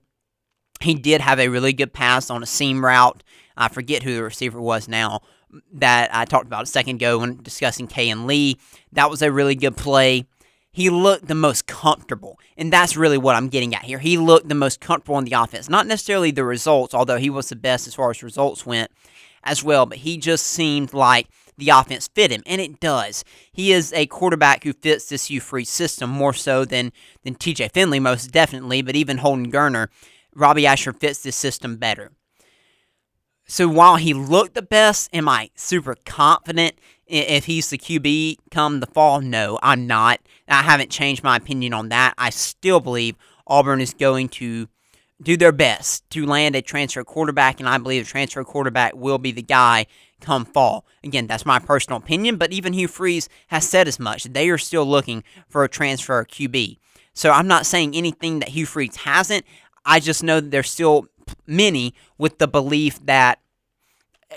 He 0.82 0.94
did 0.94 1.20
have 1.20 1.40
a 1.40 1.48
really 1.48 1.74
good 1.74 1.94
pass 1.94 2.30
on 2.30 2.44
a 2.44 2.46
seam 2.46 2.86
route. 2.86 3.24
I 3.58 3.70
forget 3.70 4.04
who 4.04 4.14
the 4.14 4.24
receiver 4.24 4.62
was 4.62 4.88
now 4.88 5.22
that 5.74 6.14
I 6.14 6.26
talked 6.26 6.46
about 6.46 6.62
a 6.62 6.68
second 6.68 6.98
ago 6.98 7.18
when 7.18 7.42
discussing 7.42 7.88
Kayin 7.88 8.28
Lee. 8.28 8.60
That 8.92 9.10
was 9.10 9.24
a 9.24 9.32
really 9.32 9.56
good 9.56 9.76
play 9.76 10.28
he 10.72 10.90
looked 10.90 11.28
the 11.28 11.36
most 11.36 11.66
comfortable. 11.68 12.40
And 12.58 12.72
that's 12.72 12.96
really 12.96 13.18
what 13.18 13.36
I'm 13.36 13.50
getting 13.50 13.74
at 13.74 13.84
here. 13.84 14.00
He 14.00 14.18
looked 14.18 14.50
the 14.50 14.56
most 14.56 14.80
comfortable 14.80 15.18
in 15.18 15.26
the 15.26 15.34
offense. 15.34 15.70
Not 15.70 15.88
necessarily 15.88 16.32
the 16.32 16.44
results, 16.44 16.94
although 16.94 17.18
he 17.18 17.30
was 17.30 17.50
the 17.50 17.56
best 17.56 17.88
as 17.88 17.96
far 17.96 18.10
as 18.10 18.24
results 18.24 18.66
went 18.66 18.92
as 19.44 19.64
well, 19.64 19.86
but 19.86 20.00
he 20.00 20.18
just 20.18 20.46
seemed 20.46 20.94
like 20.94 21.28
the 21.58 21.70
offense 21.70 22.08
fit 22.08 22.32
him, 22.32 22.44
and 22.46 22.62
it 22.62 22.80
does. 22.80 23.24
He 23.52 23.72
is 23.72 23.92
a 23.94 24.06
quarterback 24.06 24.64
who 24.64 24.74
fits 24.74 25.10
this 25.10 25.26
Hugh 25.26 25.42
Freeze 25.42 25.70
system 25.70 26.10
more 26.10 26.34
so 26.34 26.66
than, 26.66 26.92
than 27.24 27.36
TJ 27.36 27.72
Finley, 27.74 28.00
most 28.00 28.32
definitely, 28.32 28.82
but 28.82 28.96
even 28.96 29.18
Holden 29.18 29.52
Geriner. 29.52 29.88
Robbie 30.36 30.68
Ashford 30.68 31.00
fits 31.00 31.24
this 31.24 31.36
system 31.36 31.78
better. 31.78 32.12
So 33.48 33.70
while 33.70 33.96
he 33.96 34.14
looked 34.14 34.56
the 34.56 34.62
best, 34.62 35.10
am 35.14 35.30
I 35.30 35.50
super 35.56 35.96
confident 36.06 36.76
if 37.08 37.46
he's 37.46 37.70
the 37.70 37.78
QB 37.78 38.38
come 38.52 38.82
the 38.82 38.88
fall? 38.88 39.22
No, 39.22 39.58
I'm 39.64 39.88
not. 39.88 40.20
I 40.50 40.64
haven't 40.64 40.92
changed 40.92 41.24
my 41.24 41.38
opinion 41.38 41.74
on 41.74 41.88
that. 41.90 42.14
I 42.18 42.30
still 42.30 42.82
believe 42.82 43.16
Auburn 43.48 43.80
is 43.80 43.94
going 43.94 44.28
to 44.30 44.68
do 45.22 45.38
their 45.38 45.54
best 45.54 46.08
to 46.10 46.26
land 46.26 46.56
a 46.56 46.62
transfer 46.62 47.04
quarterback, 47.06 47.60
and 47.62 47.70
I 47.70 47.78
believe 47.78 48.06
the 48.06 48.12
transfer 48.12 48.44
quarterback 48.44 48.96
will 48.96 49.18
be 49.18 49.32
the 49.32 49.42
guy 49.42 49.86
come 50.20 50.44
fall. 50.44 50.86
Again, 51.04 51.28
that's 51.28 51.46
my 51.46 51.58
personal 51.58 52.00
opinion, 52.00 52.36
but 52.36 52.52
even 52.52 52.74
Hugh 52.74 52.90
Freeze 52.90 53.30
has 53.48 53.68
said 53.68 53.88
as 53.88 53.98
much. 53.98 54.26
They 54.26 54.50
are 54.50 54.58
still 54.58 54.86
looking 54.86 55.24
for 55.48 55.64
a 55.64 55.70
transfer 55.70 56.24
QB. 56.26 56.78
So 57.14 57.32
I'm 57.32 57.48
not 57.48 57.66
saying 57.66 57.96
anything 57.96 58.40
that 58.40 58.50
Hugh 58.50 58.66
Freeze 58.66 58.98
hasn't. 58.98 59.46
I 59.86 60.02
just 60.02 60.22
know 60.22 60.42
that 60.42 60.52
they're 60.52 60.64
still 60.64 61.08
many 61.46 61.94
with 62.18 62.38
the 62.38 62.48
belief 62.48 63.06
that 63.06 63.40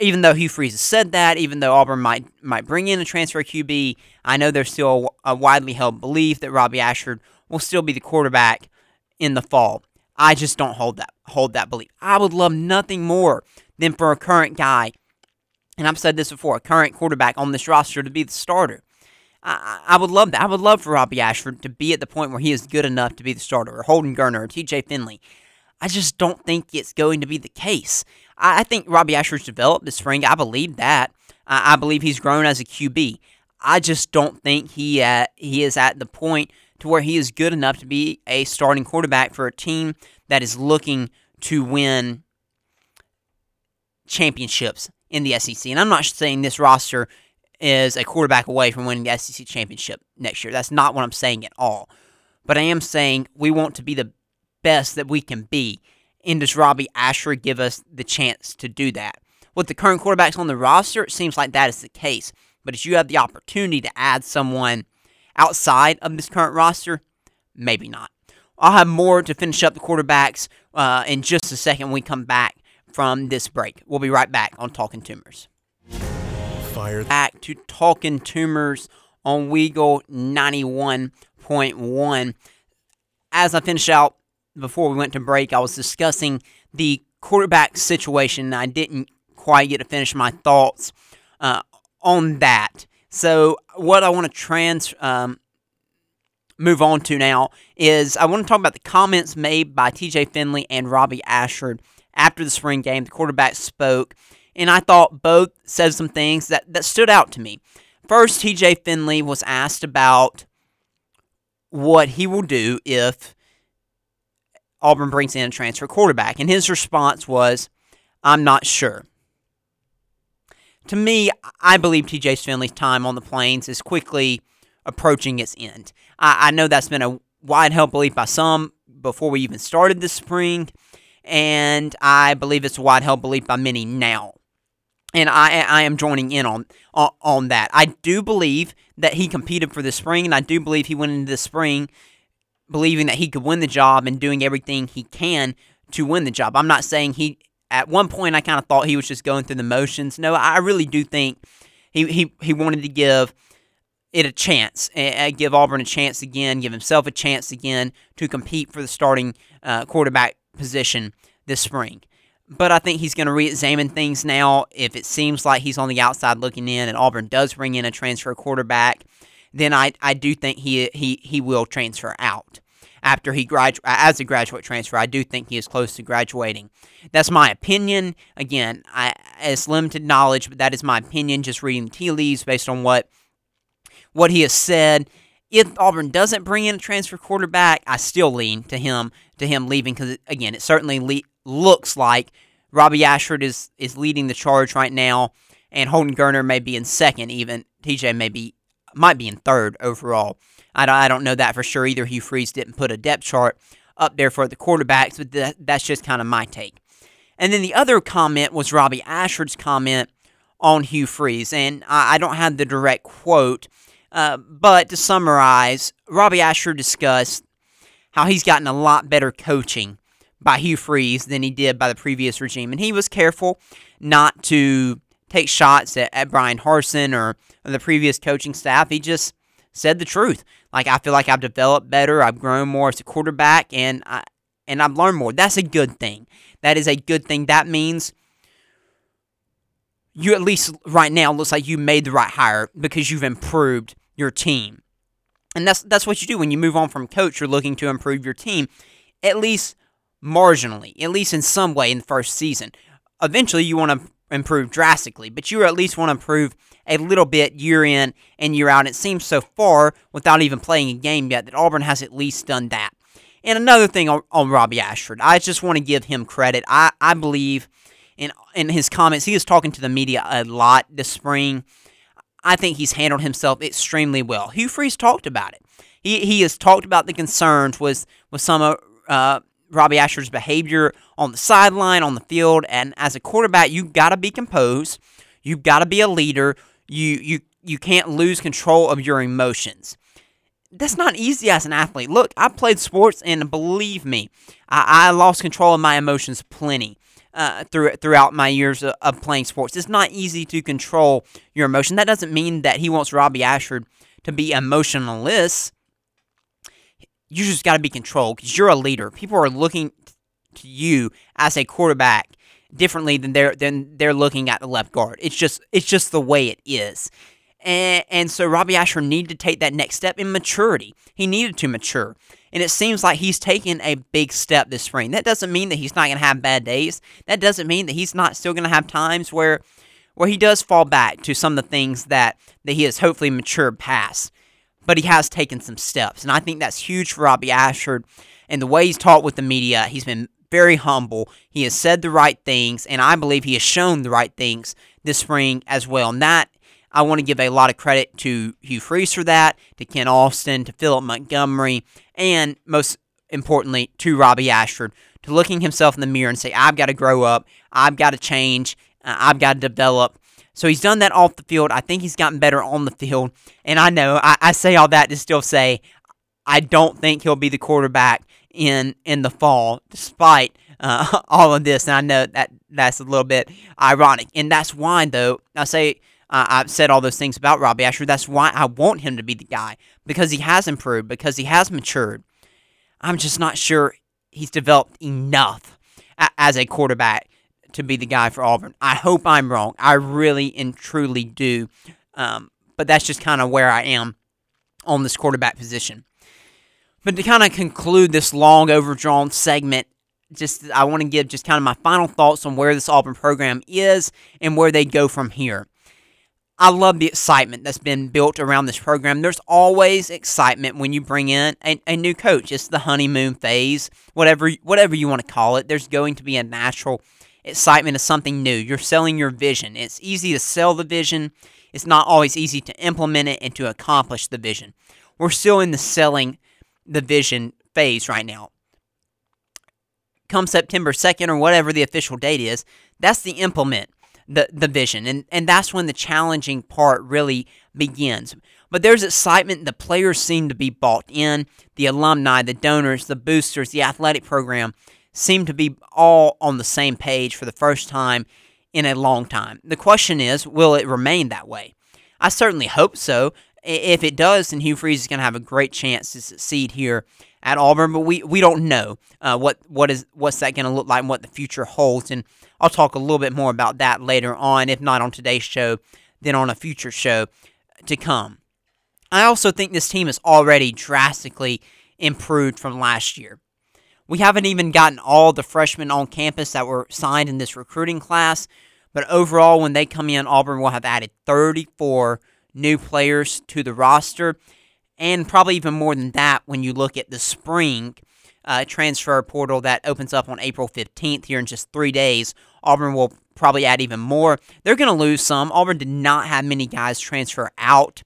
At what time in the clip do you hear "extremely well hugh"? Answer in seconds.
273.63-274.69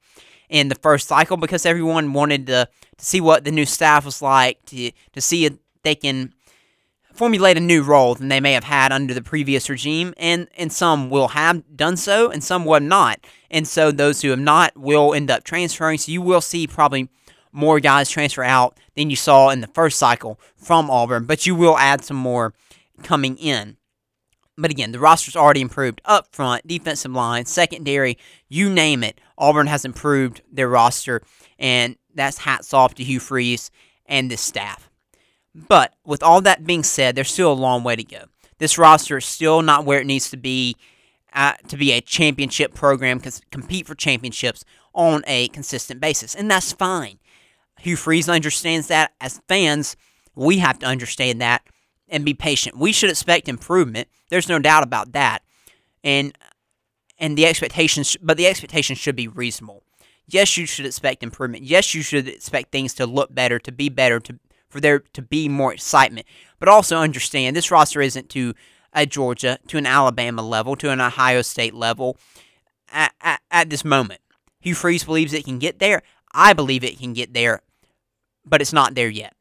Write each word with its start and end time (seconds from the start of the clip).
in 0.50 0.68
the 0.68 0.74
first 0.74 1.08
cycle 1.08 1.38
because 1.38 1.64
everyone 1.64 2.12
wanted 2.12 2.46
to, 2.48 2.68
to 2.98 3.04
see 3.04 3.22
what 3.22 3.44
the 3.44 3.50
new 3.50 3.64
staff 3.64 4.04
was 4.04 4.20
like, 4.20 4.62
to, 4.66 4.92
to 5.14 5.20
see 5.22 5.48
they 5.84 5.94
can 5.94 6.32
formulate 7.14 7.56
a 7.56 7.60
new 7.60 7.82
role 7.82 8.14
than 8.14 8.28
they 8.28 8.40
may 8.40 8.52
have 8.52 8.64
had 8.64 8.90
under 8.90 9.14
the 9.14 9.22
previous 9.22 9.70
regime, 9.70 10.12
and, 10.16 10.48
and 10.58 10.72
some 10.72 11.08
will 11.10 11.28
have 11.28 11.62
done 11.76 11.96
so, 11.96 12.30
and 12.30 12.42
some 12.42 12.64
will 12.64 12.80
not. 12.80 13.20
And 13.50 13.68
so 13.68 13.92
those 13.92 14.20
who 14.20 14.30
have 14.30 14.38
not 14.40 14.76
will 14.76 15.14
end 15.14 15.30
up 15.30 15.44
transferring. 15.44 15.98
So 15.98 16.10
you 16.10 16.20
will 16.20 16.40
see 16.40 16.66
probably 16.66 17.08
more 17.52 17.78
guys 17.78 18.10
transfer 18.10 18.42
out 18.42 18.78
than 18.96 19.10
you 19.10 19.16
saw 19.16 19.50
in 19.50 19.60
the 19.60 19.68
first 19.68 19.98
cycle 19.98 20.40
from 20.56 20.90
Auburn, 20.90 21.24
but 21.24 21.46
you 21.46 21.54
will 21.54 21.78
add 21.78 22.04
some 22.04 22.16
more 22.16 22.52
coming 23.02 23.36
in. 23.38 23.76
But 24.56 24.70
again, 24.70 24.92
the 24.92 25.00
roster's 25.00 25.36
already 25.36 25.60
improved 25.60 26.00
up 26.04 26.34
front, 26.34 26.66
defensive 26.66 27.12
line, 27.12 27.44
secondary, 27.44 28.18
you 28.48 28.70
name 28.70 29.02
it. 29.02 29.20
Auburn 29.38 29.66
has 29.66 29.84
improved 29.84 30.42
their 30.50 30.68
roster, 30.68 31.22
and 31.58 31.96
that's 32.14 32.38
hats 32.38 32.72
off 32.72 32.94
to 32.94 33.04
Hugh 33.04 33.20
Freeze 33.20 33.70
and 34.06 34.30
this 34.30 34.40
staff. 34.40 34.90
But 35.54 35.94
with 36.04 36.22
all 36.22 36.40
that 36.40 36.66
being 36.66 36.82
said, 36.82 37.14
there's 37.14 37.30
still 37.30 37.52
a 37.52 37.54
long 37.54 37.84
way 37.84 37.96
to 37.96 38.04
go. 38.04 38.24
This 38.58 38.78
roster 38.78 39.18
is 39.18 39.24
still 39.24 39.62
not 39.62 39.84
where 39.84 40.00
it 40.00 40.06
needs 40.06 40.30
to 40.30 40.36
be 40.36 40.76
uh, 41.32 41.54
to 41.66 41.76
be 41.76 41.90
a 41.92 42.00
championship 42.00 42.74
program, 42.74 43.20
compete 43.50 43.86
for 43.86 43.96
championships 43.96 44.64
on 44.94 45.24
a 45.26 45.48
consistent 45.48 46.00
basis, 46.00 46.34
and 46.34 46.48
that's 46.48 46.72
fine. 46.72 47.18
Hugh 47.80 47.96
Freeze 47.96 48.28
understands 48.28 48.86
that. 48.86 49.12
As 49.20 49.40
fans, 49.48 49.96
we 50.36 50.58
have 50.58 50.78
to 50.78 50.86
understand 50.86 51.40
that 51.40 51.62
and 52.08 52.24
be 52.24 52.34
patient. 52.34 52.78
We 52.78 52.92
should 52.92 53.10
expect 53.10 53.48
improvement. 53.48 54.08
There's 54.30 54.48
no 54.48 54.58
doubt 54.58 54.84
about 54.84 55.12
that. 55.12 55.42
And 56.02 56.36
and 57.18 57.36
the 57.36 57.46
expectations 57.46 58.16
but 58.22 58.36
the 58.36 58.46
expectations 58.46 58.98
should 58.98 59.16
be 59.16 59.28
reasonable. 59.28 59.82
Yes, 60.26 60.56
you 60.56 60.66
should 60.66 60.86
expect 60.86 61.22
improvement. 61.22 61.64
Yes, 61.64 61.94
you 61.94 62.02
should 62.02 62.28
expect 62.28 62.72
things 62.72 62.94
to 62.94 63.06
look 63.06 63.34
better, 63.34 63.58
to 63.58 63.72
be 63.72 63.88
better, 63.88 64.20
to 64.20 64.38
for 64.74 64.80
there 64.80 64.98
to 64.98 65.22
be 65.22 65.48
more 65.48 65.72
excitement. 65.72 66.26
But 66.58 66.68
also 66.68 66.96
understand 66.96 67.54
this 67.54 67.70
roster 67.70 68.02
isn't 68.02 68.28
to 68.30 68.54
a 68.92 69.06
Georgia, 69.06 69.58
to 69.68 69.78
an 69.78 69.86
Alabama 69.86 70.42
level, 70.42 70.74
to 70.76 70.90
an 70.90 71.00
Ohio 71.00 71.42
State 71.42 71.74
level 71.74 72.18
at, 72.92 73.12
at, 73.20 73.40
at 73.52 73.70
this 73.70 73.84
moment. 73.84 74.20
Hugh 74.60 74.74
Freeze 74.74 75.04
believes 75.04 75.32
it 75.32 75.44
can 75.44 75.60
get 75.60 75.78
there. 75.78 76.02
I 76.32 76.54
believe 76.54 76.82
it 76.82 76.98
can 76.98 77.12
get 77.12 77.34
there, 77.34 77.62
but 78.44 78.60
it's 78.60 78.72
not 78.72 78.96
there 78.96 79.08
yet. 79.08 79.34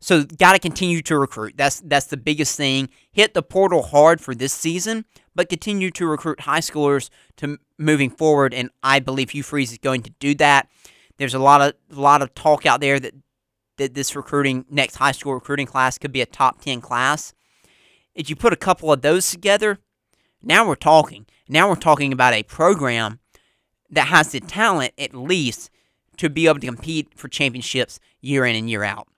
So 0.00 0.24
got 0.24 0.52
to 0.54 0.58
continue 0.58 1.02
to 1.02 1.18
recruit. 1.18 1.54
That's 1.56 1.80
that's 1.80 2.06
the 2.06 2.16
biggest 2.16 2.56
thing. 2.56 2.88
Hit 3.10 3.34
the 3.34 3.42
portal 3.42 3.82
hard 3.82 4.22
for 4.22 4.34
this 4.34 4.54
season, 4.54 5.04
but 5.34 5.50
continue 5.50 5.90
to 5.90 6.06
recruit 6.06 6.40
high 6.40 6.60
schoolers 6.60 7.10
to 7.38 7.58
moving 7.76 8.08
forward. 8.08 8.54
And 8.54 8.70
I 8.82 9.00
believe 9.00 9.30
Hugh 9.30 9.42
Freeze 9.42 9.72
is 9.72 9.78
going 9.78 10.02
to 10.02 10.10
do 10.18 10.34
that. 10.36 10.68
There's 11.18 11.34
a 11.34 11.40
lot 11.40 11.60
of 11.60 11.74
a 11.94 12.00
lot 12.00 12.22
of 12.22 12.34
talk 12.34 12.64
out 12.64 12.80
there 12.80 12.98
that 13.00 13.14
that 13.78 13.94
this 13.94 14.14
recruiting 14.14 14.64
next 14.70 14.96
high 14.96 15.12
school 15.12 15.34
recruiting 15.34 15.66
class 15.66 15.98
could 15.98 16.12
be 16.12 16.20
a 16.20 16.26
top 16.26 16.60
ten 16.60 16.80
class. 16.80 17.32
If 18.14 18.28
you 18.28 18.36
put 18.36 18.52
a 18.52 18.56
couple 18.56 18.92
of 18.92 19.02
those 19.02 19.30
together, 19.30 19.78
now 20.42 20.66
we're 20.66 20.74
talking. 20.74 21.26
Now 21.48 21.68
we're 21.68 21.76
talking 21.76 22.12
about 22.12 22.34
a 22.34 22.42
program 22.42 23.20
that 23.90 24.08
has 24.08 24.32
the 24.32 24.40
talent 24.40 24.92
at 24.98 25.14
least 25.14 25.70
to 26.18 26.28
be 26.28 26.46
able 26.46 26.60
to 26.60 26.66
compete 26.66 27.14
for 27.14 27.28
championships 27.28 28.00
year 28.20 28.44
in 28.44 28.56
and 28.56 28.68
year 28.68 28.82
out. 28.82 29.08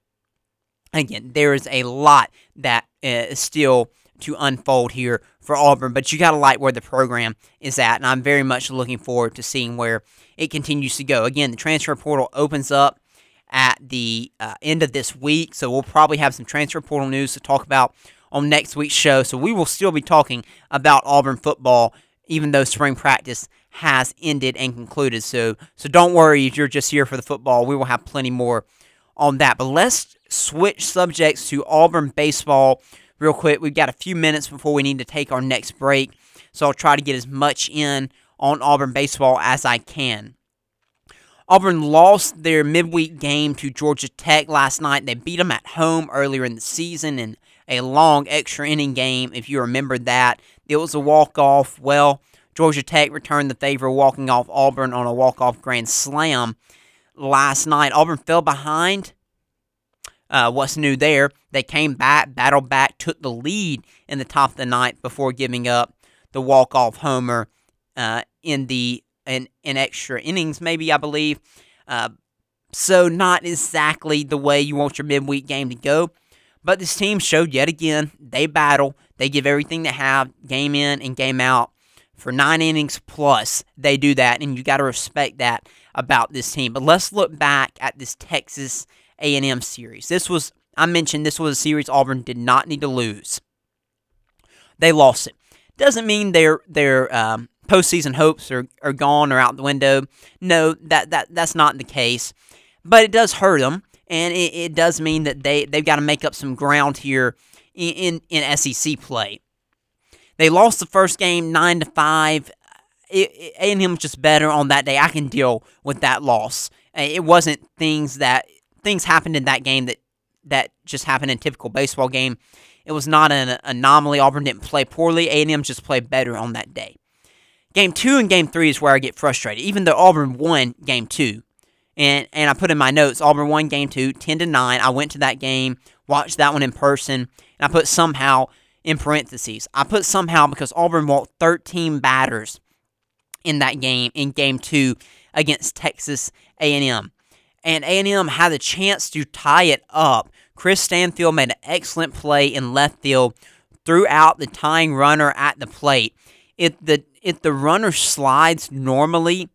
Again, 0.92 1.33
there 1.35 1.55
is 1.55 1.66
a 1.70 1.83
lot 1.85 2.31
that 2.57 2.85
uh, 3.03 3.35
still 3.35 3.90
to 4.20 4.37
unfold 4.38 4.92
here 4.92 5.23
for 5.40 5.57
Auburn, 5.57 5.94
but 5.94 6.12
you 6.12 6.18
got 6.18 6.33
to 6.33 6.37
like 6.37 6.61
where 6.61 6.73
the 6.73 6.83
program 6.83 7.35
is 7.59 7.79
at, 7.79 7.96
and 7.96 8.07
I'm 8.07 8.23
very 8.23 8.42
much 8.42 8.70
looking 8.70 8.99
forward 8.99 9.35
to 9.37 9.42
seeing 9.42 9.79
where 9.79 10.03
it 10.37 10.51
continues 10.51 10.96
to 10.99 11.05
go. 11.05 11.25
Again, 11.25 11.51
the 11.51 11.57
transfer 11.57 11.96
portal 11.96 12.29
opens 12.35 12.70
up 12.70 13.00
at 13.51 13.79
the 13.81 14.31
uh, 14.41 14.55
end 14.63 14.83
of 14.83 14.93
this 14.93 15.17
week, 15.17 15.55
so 15.55 15.71
we'll 15.71 15.83
probably 15.83 16.19
have 16.19 16.35
some 16.35 16.45
transfer 16.45 16.81
portal 16.81 17.09
news 17.09 17.33
to 17.35 17.41
talk 17.41 17.65
about 17.65 17.95
on 18.33 18.49
next 18.49 18.77
week's 18.77 18.95
show. 18.95 19.23
So 19.23 19.37
we 19.37 19.53
will 19.53 19.67
still 19.67 19.93
be 19.93 20.01
talking 20.01 20.45
about 20.71 21.03
Auburn 21.05 21.37
football, 21.37 21.95
even 22.27 22.53
though 22.53 22.65
spring 22.65 22.95
practice 22.95 23.49
has 23.71 24.15
ended 24.23 24.57
and 24.57 24.75
concluded. 24.75 25.23
So 25.23 25.57
so 25.77 25.89
don't 25.89 26.15
worry 26.15 26.47
if 26.47 26.57
you're 26.57 26.69
just 26.69 26.91
here 26.91 27.07
for 27.07 27.17
the 27.17 27.23
football. 27.23 27.67
We 27.67 27.77
will 27.77 27.85
have 27.85 28.05
plenty 28.05 28.31
more 28.31 28.65
on 29.17 29.39
that. 29.39 29.59
But 29.59 29.67
let's 29.67 30.17
switch 30.29 30.85
subjects 30.85 31.49
to 31.51 31.65
Auburn 31.67 32.09
baseball 32.09 32.83
real 33.19 33.33
quick. 33.33 33.61
We've 33.61 33.75
got 33.75 33.89
a 33.89 33.93
few 33.93 34.17
minutes 34.17 34.49
before 34.49 34.75
we 34.75 34.83
need 34.83 34.99
to 34.99 35.05
take 35.05 35.31
our 35.31 35.41
next 35.41 35.73
break. 35.73 36.13
So 36.53 36.67
I'll 36.67 36.75
try 36.75 36.97
to 36.97 37.03
get 37.03 37.15
as 37.15 37.27
much 37.27 37.69
in 37.69 38.11
on 38.39 38.63
Auburn 38.63 38.93
baseball 38.93 39.39
as 39.39 39.65
I 39.65 39.79
can. 39.79 40.35
Auburn 41.51 41.83
lost 41.83 42.45
their 42.45 42.63
midweek 42.63 43.19
game 43.19 43.57
to 43.57 43.71
Georgia 43.71 44.09
Tech 44.09 44.49
last 44.49 44.81
night. 44.81 45.05
They 45.05 45.15
beat 45.15 45.39
them 45.39 45.51
at 45.51 45.67
home 45.67 46.09
earlier 46.13 46.45
in 46.45 46.55
the 46.55 46.61
season 46.61 47.19
in 47.19 47.37
a 47.67 47.81
long 47.81 48.29
extra 48.29 48.69
inning 48.69 48.95
game, 48.95 49.33
if 49.35 49.49
you 49.49 49.61
remember 49.61 49.99
that. 49.99 50.41
It 50.69 50.77
was 50.77 50.95
a 50.95 51.01
walk 51.01 51.39
off. 51.39 51.81
Well, 51.81 52.23
Georgia 52.55 52.85
Tech 52.85 53.11
returned 53.11 53.51
the 53.51 53.57
favor, 53.57 53.91
walking 53.91 54.31
off 54.31 54.49
Auburn 54.49 54.93
on 54.93 55.09
a 55.09 55.13
walk 55.13 55.41
off 55.41 55.61
grand 55.61 55.89
slam 55.89 56.55
last 57.17 57.67
night. 57.67 57.91
Auburn 57.93 58.19
fell 58.19 58.43
behind. 58.43 59.13
Uh, 60.31 60.53
what's 60.53 60.77
new 60.77 60.95
there? 60.95 61.31
They 61.51 61.65
came 61.65 61.95
back, 61.95 62.33
battled 62.33 62.69
back, 62.69 62.97
took 62.99 63.21
the 63.23 63.31
lead 63.33 63.83
in 64.07 64.19
the 64.19 64.25
top 64.25 64.51
of 64.51 64.57
the 64.57 64.67
ninth 64.67 65.03
before 65.03 65.33
giving 65.33 65.67
up 65.67 65.97
the 66.31 66.41
walk 66.41 66.77
off 66.77 66.99
homer 66.99 67.49
uh, 67.97 68.23
in 68.45 68.69
the 68.69 69.03
in, 69.31 69.49
in 69.62 69.77
extra 69.77 70.21
innings, 70.21 70.61
maybe 70.61 70.93
I 70.93 70.97
believe. 70.97 71.40
Uh, 71.87 72.11
so 72.73 73.09
not 73.09 73.45
exactly 73.45 74.23
the 74.23 74.38
way 74.38 74.61
you 74.61 74.77
want 74.77 74.99
your 74.99 75.07
midweek 75.07 75.47
game 75.47 75.69
to 75.71 75.75
go. 75.75 76.11
But 76.62 76.79
this 76.79 76.95
team 76.95 77.19
showed 77.19 77.55
yet 77.55 77.69
again 77.69 78.11
they 78.21 78.47
battle, 78.47 78.97
they 79.16 79.29
give 79.29 79.47
everything 79.47 79.83
they 79.83 79.93
have, 79.93 80.31
game 80.47 80.75
in 80.75 81.01
and 81.01 81.16
game 81.16 81.40
out. 81.40 81.73
For 82.16 82.33
nine 82.33 82.61
innings 82.61 83.01
plus, 83.07 83.64
they 83.79 83.97
do 83.97 84.14
that, 84.16 84.43
and 84.43 84.59
you 84.59 84.62
got 84.62 84.77
to 84.77 84.85
respect 84.85 85.38
that 85.38 85.66
about 85.95 86.35
this 86.35 86.53
team. 86.53 86.75
But 86.75 86.83
let's 86.83 87.14
look 87.14 87.38
back 87.38 87.79
at 87.81 87.99
this 87.99 88.14
Texas 88.14 88.87
A&M 89.21 89.62
series. 89.62 90.09
This 90.09 90.29
was 90.29 90.53
I 90.77 90.87
mentioned 90.87 91.25
this 91.25 91.40
was 91.40 91.59
a 91.59 91.61
series 91.61 91.88
Auburn 91.88 92.23
did 92.23 92.37
not 92.37 92.69
need 92.69 92.83
to 92.83 92.88
lose. 92.88 93.40
They 94.79 94.93
lost 94.93 95.27
it. 95.27 95.35
Doesn't 95.79 96.07
mean 96.07 96.33
their 96.33 96.61
their 96.69 97.14
um, 97.14 97.49
postseason 97.70 98.16
hopes 98.16 98.50
are, 98.50 98.66
are 98.83 98.92
gone 98.92 99.33
or 99.33 99.38
out 99.38 99.56
the 99.56 99.62
window. 99.62 100.02
No, 100.40 100.74
that, 100.83 101.11
that 101.11 101.28
that's 101.30 101.54
not 101.54 101.78
the 101.78 101.85
case. 101.85 102.33
But 102.85 103.04
it 103.04 103.12
does 103.12 103.35
hurt 103.35 103.61
them, 103.61 103.85
and 104.09 104.35
it, 104.35 104.54
it 104.54 104.74
does 104.74 105.00
mean 105.00 105.22
that 105.22 105.44
they, 105.44 105.66
they've 105.66 105.85
got 105.85 105.96
to 105.96 106.02
make 106.02 106.24
up 106.24 106.35
some 106.35 106.54
ground 106.54 106.98
here 106.98 107.37
in, 107.74 108.20
in, 108.30 108.42
in 108.42 108.56
SEC 108.56 109.00
play. 109.00 109.40
They 110.37 110.50
lost 110.50 110.80
the 110.80 110.87
first 110.87 111.18
game 111.18 111.52
9 111.52 111.80
to 111.80 111.87
5. 111.87 112.50
A&M 113.12 113.90
was 113.90 113.98
just 113.98 114.20
better 114.22 114.48
on 114.48 114.68
that 114.68 114.85
day. 114.85 114.98
I 114.98 115.09
can 115.09 115.28
deal 115.28 115.62
with 115.85 116.00
that 116.00 116.22
loss. 116.22 116.70
It 116.94 117.24
wasn't 117.24 117.61
things 117.76 118.18
that 118.18 118.46
things 118.83 119.04
happened 119.04 119.37
in 119.37 119.44
that 119.44 119.62
game 119.62 119.87
that 119.87 119.98
that 120.44 120.70
just 120.87 121.04
happened 121.04 121.30
in 121.30 121.38
typical 121.38 121.70
baseball 121.70 122.09
game. 122.09 122.38
It 122.87 122.92
was 122.92 123.06
not 123.06 123.30
an 123.30 123.59
anomaly. 123.62 124.18
Auburn 124.18 124.44
didn't 124.44 124.62
play 124.62 124.85
poorly. 124.85 125.28
A&M 125.28 125.62
just 125.62 125.85
played 125.85 126.09
better 126.09 126.37
on 126.37 126.54
that 126.54 126.72
day. 126.72 126.96
Game 127.72 127.92
two 127.92 128.16
and 128.18 128.28
game 128.28 128.48
three 128.48 128.68
is 128.68 128.80
where 128.80 128.94
I 128.94 128.98
get 128.98 129.16
frustrated. 129.16 129.62
Even 129.62 129.85
though 129.85 129.96
Auburn 129.96 130.35
won 130.35 130.74
game 130.85 131.06
two, 131.06 131.42
and 131.96 132.26
and 132.33 132.50
I 132.50 132.54
put 132.54 132.70
in 132.70 132.78
my 132.78 132.90
notes 132.90 133.20
Auburn 133.20 133.48
won 133.48 133.68
game 133.68 133.88
two, 133.88 134.12
10 134.12 134.40
to 134.40 134.46
nine. 134.46 134.80
I 134.80 134.90
went 134.90 135.12
to 135.12 135.18
that 135.18 135.38
game, 135.38 135.78
watched 136.06 136.38
that 136.38 136.52
one 136.52 136.62
in 136.62 136.72
person, 136.72 137.28
and 137.59 137.61
I 137.61 137.68
put 137.68 137.87
somehow 137.87 138.46
in 138.83 138.98
parentheses. 138.98 139.68
I 139.74 139.85
put 139.85 140.04
somehow 140.04 140.46
because 140.46 140.72
Auburn 140.74 141.06
walked 141.06 141.33
13 141.38 142.00
batters 142.00 142.61
in 143.44 143.59
that 143.61 143.80
game 143.80 144.11
in 144.14 144.33
game 144.33 144.59
two 144.59 144.96
against 145.35 145.76
Texas 145.76 146.33
A&M, 146.61 147.12
and 147.62 147.85
A&M 147.85 148.28
had 148.28 148.52
a 148.52 148.59
chance 148.59 149.11
to 149.11 149.24
tie 149.24 149.64
it 149.64 149.85
up. 149.90 150.30
Chris 150.56 150.80
Stanfield 150.80 151.35
made 151.35 151.50
an 151.50 151.56
excellent 151.62 152.14
play 152.14 152.46
in 152.46 152.74
left 152.74 153.00
field, 153.00 153.35
threw 153.85 154.06
out 154.09 154.38
the 154.38 154.46
tying 154.46 154.94
runner 154.94 155.33
at 155.37 155.59
the 155.59 155.66
plate. 155.66 156.14
It 156.59 156.85
the 156.85 157.04
if 157.20 157.42
the 157.42 157.52
runner 157.52 157.92
slides 157.92 158.70
normally, 158.70 159.48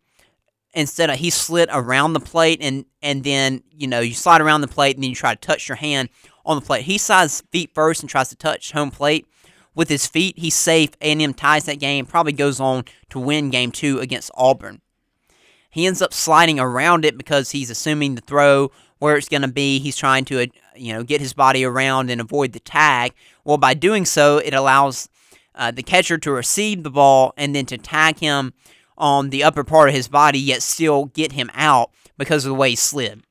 instead 0.74 1.10
of 1.10 1.16
he 1.16 1.30
slid 1.30 1.68
around 1.72 2.12
the 2.12 2.20
plate 2.20 2.58
and 2.60 2.84
and 3.02 3.24
then 3.24 3.62
you 3.72 3.86
know 3.86 4.00
you 4.00 4.14
slide 4.14 4.40
around 4.40 4.60
the 4.60 4.68
plate 4.68 4.96
and 4.96 5.02
then 5.02 5.10
you 5.10 5.16
try 5.16 5.34
to 5.34 5.40
touch 5.40 5.68
your 5.68 5.76
hand 5.76 6.08
on 6.44 6.56
the 6.56 6.64
plate. 6.64 6.84
He 6.84 6.98
slides 6.98 7.42
feet 7.50 7.70
first 7.74 8.02
and 8.02 8.10
tries 8.10 8.28
to 8.28 8.36
touch 8.36 8.72
home 8.72 8.90
plate 8.90 9.26
with 9.74 9.88
his 9.88 10.06
feet. 10.06 10.38
He's 10.38 10.54
safe. 10.54 10.90
A&M 11.00 11.34
ties 11.34 11.64
that 11.64 11.80
game. 11.80 12.06
Probably 12.06 12.32
goes 12.32 12.60
on 12.60 12.84
to 13.10 13.18
win 13.18 13.50
game 13.50 13.72
two 13.72 13.98
against 13.98 14.30
Auburn. 14.34 14.80
He 15.70 15.86
ends 15.86 16.00
up 16.00 16.14
sliding 16.14 16.60
around 16.60 17.04
it 17.04 17.18
because 17.18 17.50
he's 17.50 17.68
assuming 17.68 18.14
the 18.14 18.22
throw 18.22 18.70
where 18.98 19.16
it's 19.16 19.28
going 19.28 19.42
to 19.42 19.48
be. 19.48 19.78
He's 19.78 19.96
trying 19.96 20.24
to 20.26 20.42
uh, 20.42 20.46
you 20.76 20.92
know 20.92 21.02
get 21.02 21.20
his 21.20 21.34
body 21.34 21.64
around 21.64 22.10
and 22.10 22.20
avoid 22.20 22.52
the 22.52 22.60
tag. 22.60 23.12
Well, 23.44 23.58
by 23.58 23.74
doing 23.74 24.04
so, 24.04 24.38
it 24.38 24.54
allows 24.54 25.08
uh, 25.56 25.70
the 25.70 25.82
catcher 25.82 26.18
to 26.18 26.30
receive 26.30 26.82
the 26.82 26.90
ball 26.90 27.32
and 27.36 27.54
then 27.54 27.66
to 27.66 27.78
tag 27.78 28.18
him 28.18 28.52
on 28.98 29.30
the 29.30 29.44
upper 29.44 29.64
part 29.64 29.88
of 29.88 29.94
his 29.94 30.08
body, 30.08 30.38
yet 30.38 30.62
still 30.62 31.06
get 31.06 31.32
him 31.32 31.50
out 31.54 31.90
because 32.16 32.44
of 32.44 32.50
the 32.50 32.54
way 32.54 32.70
he 32.70 32.76
slid. 32.76 33.22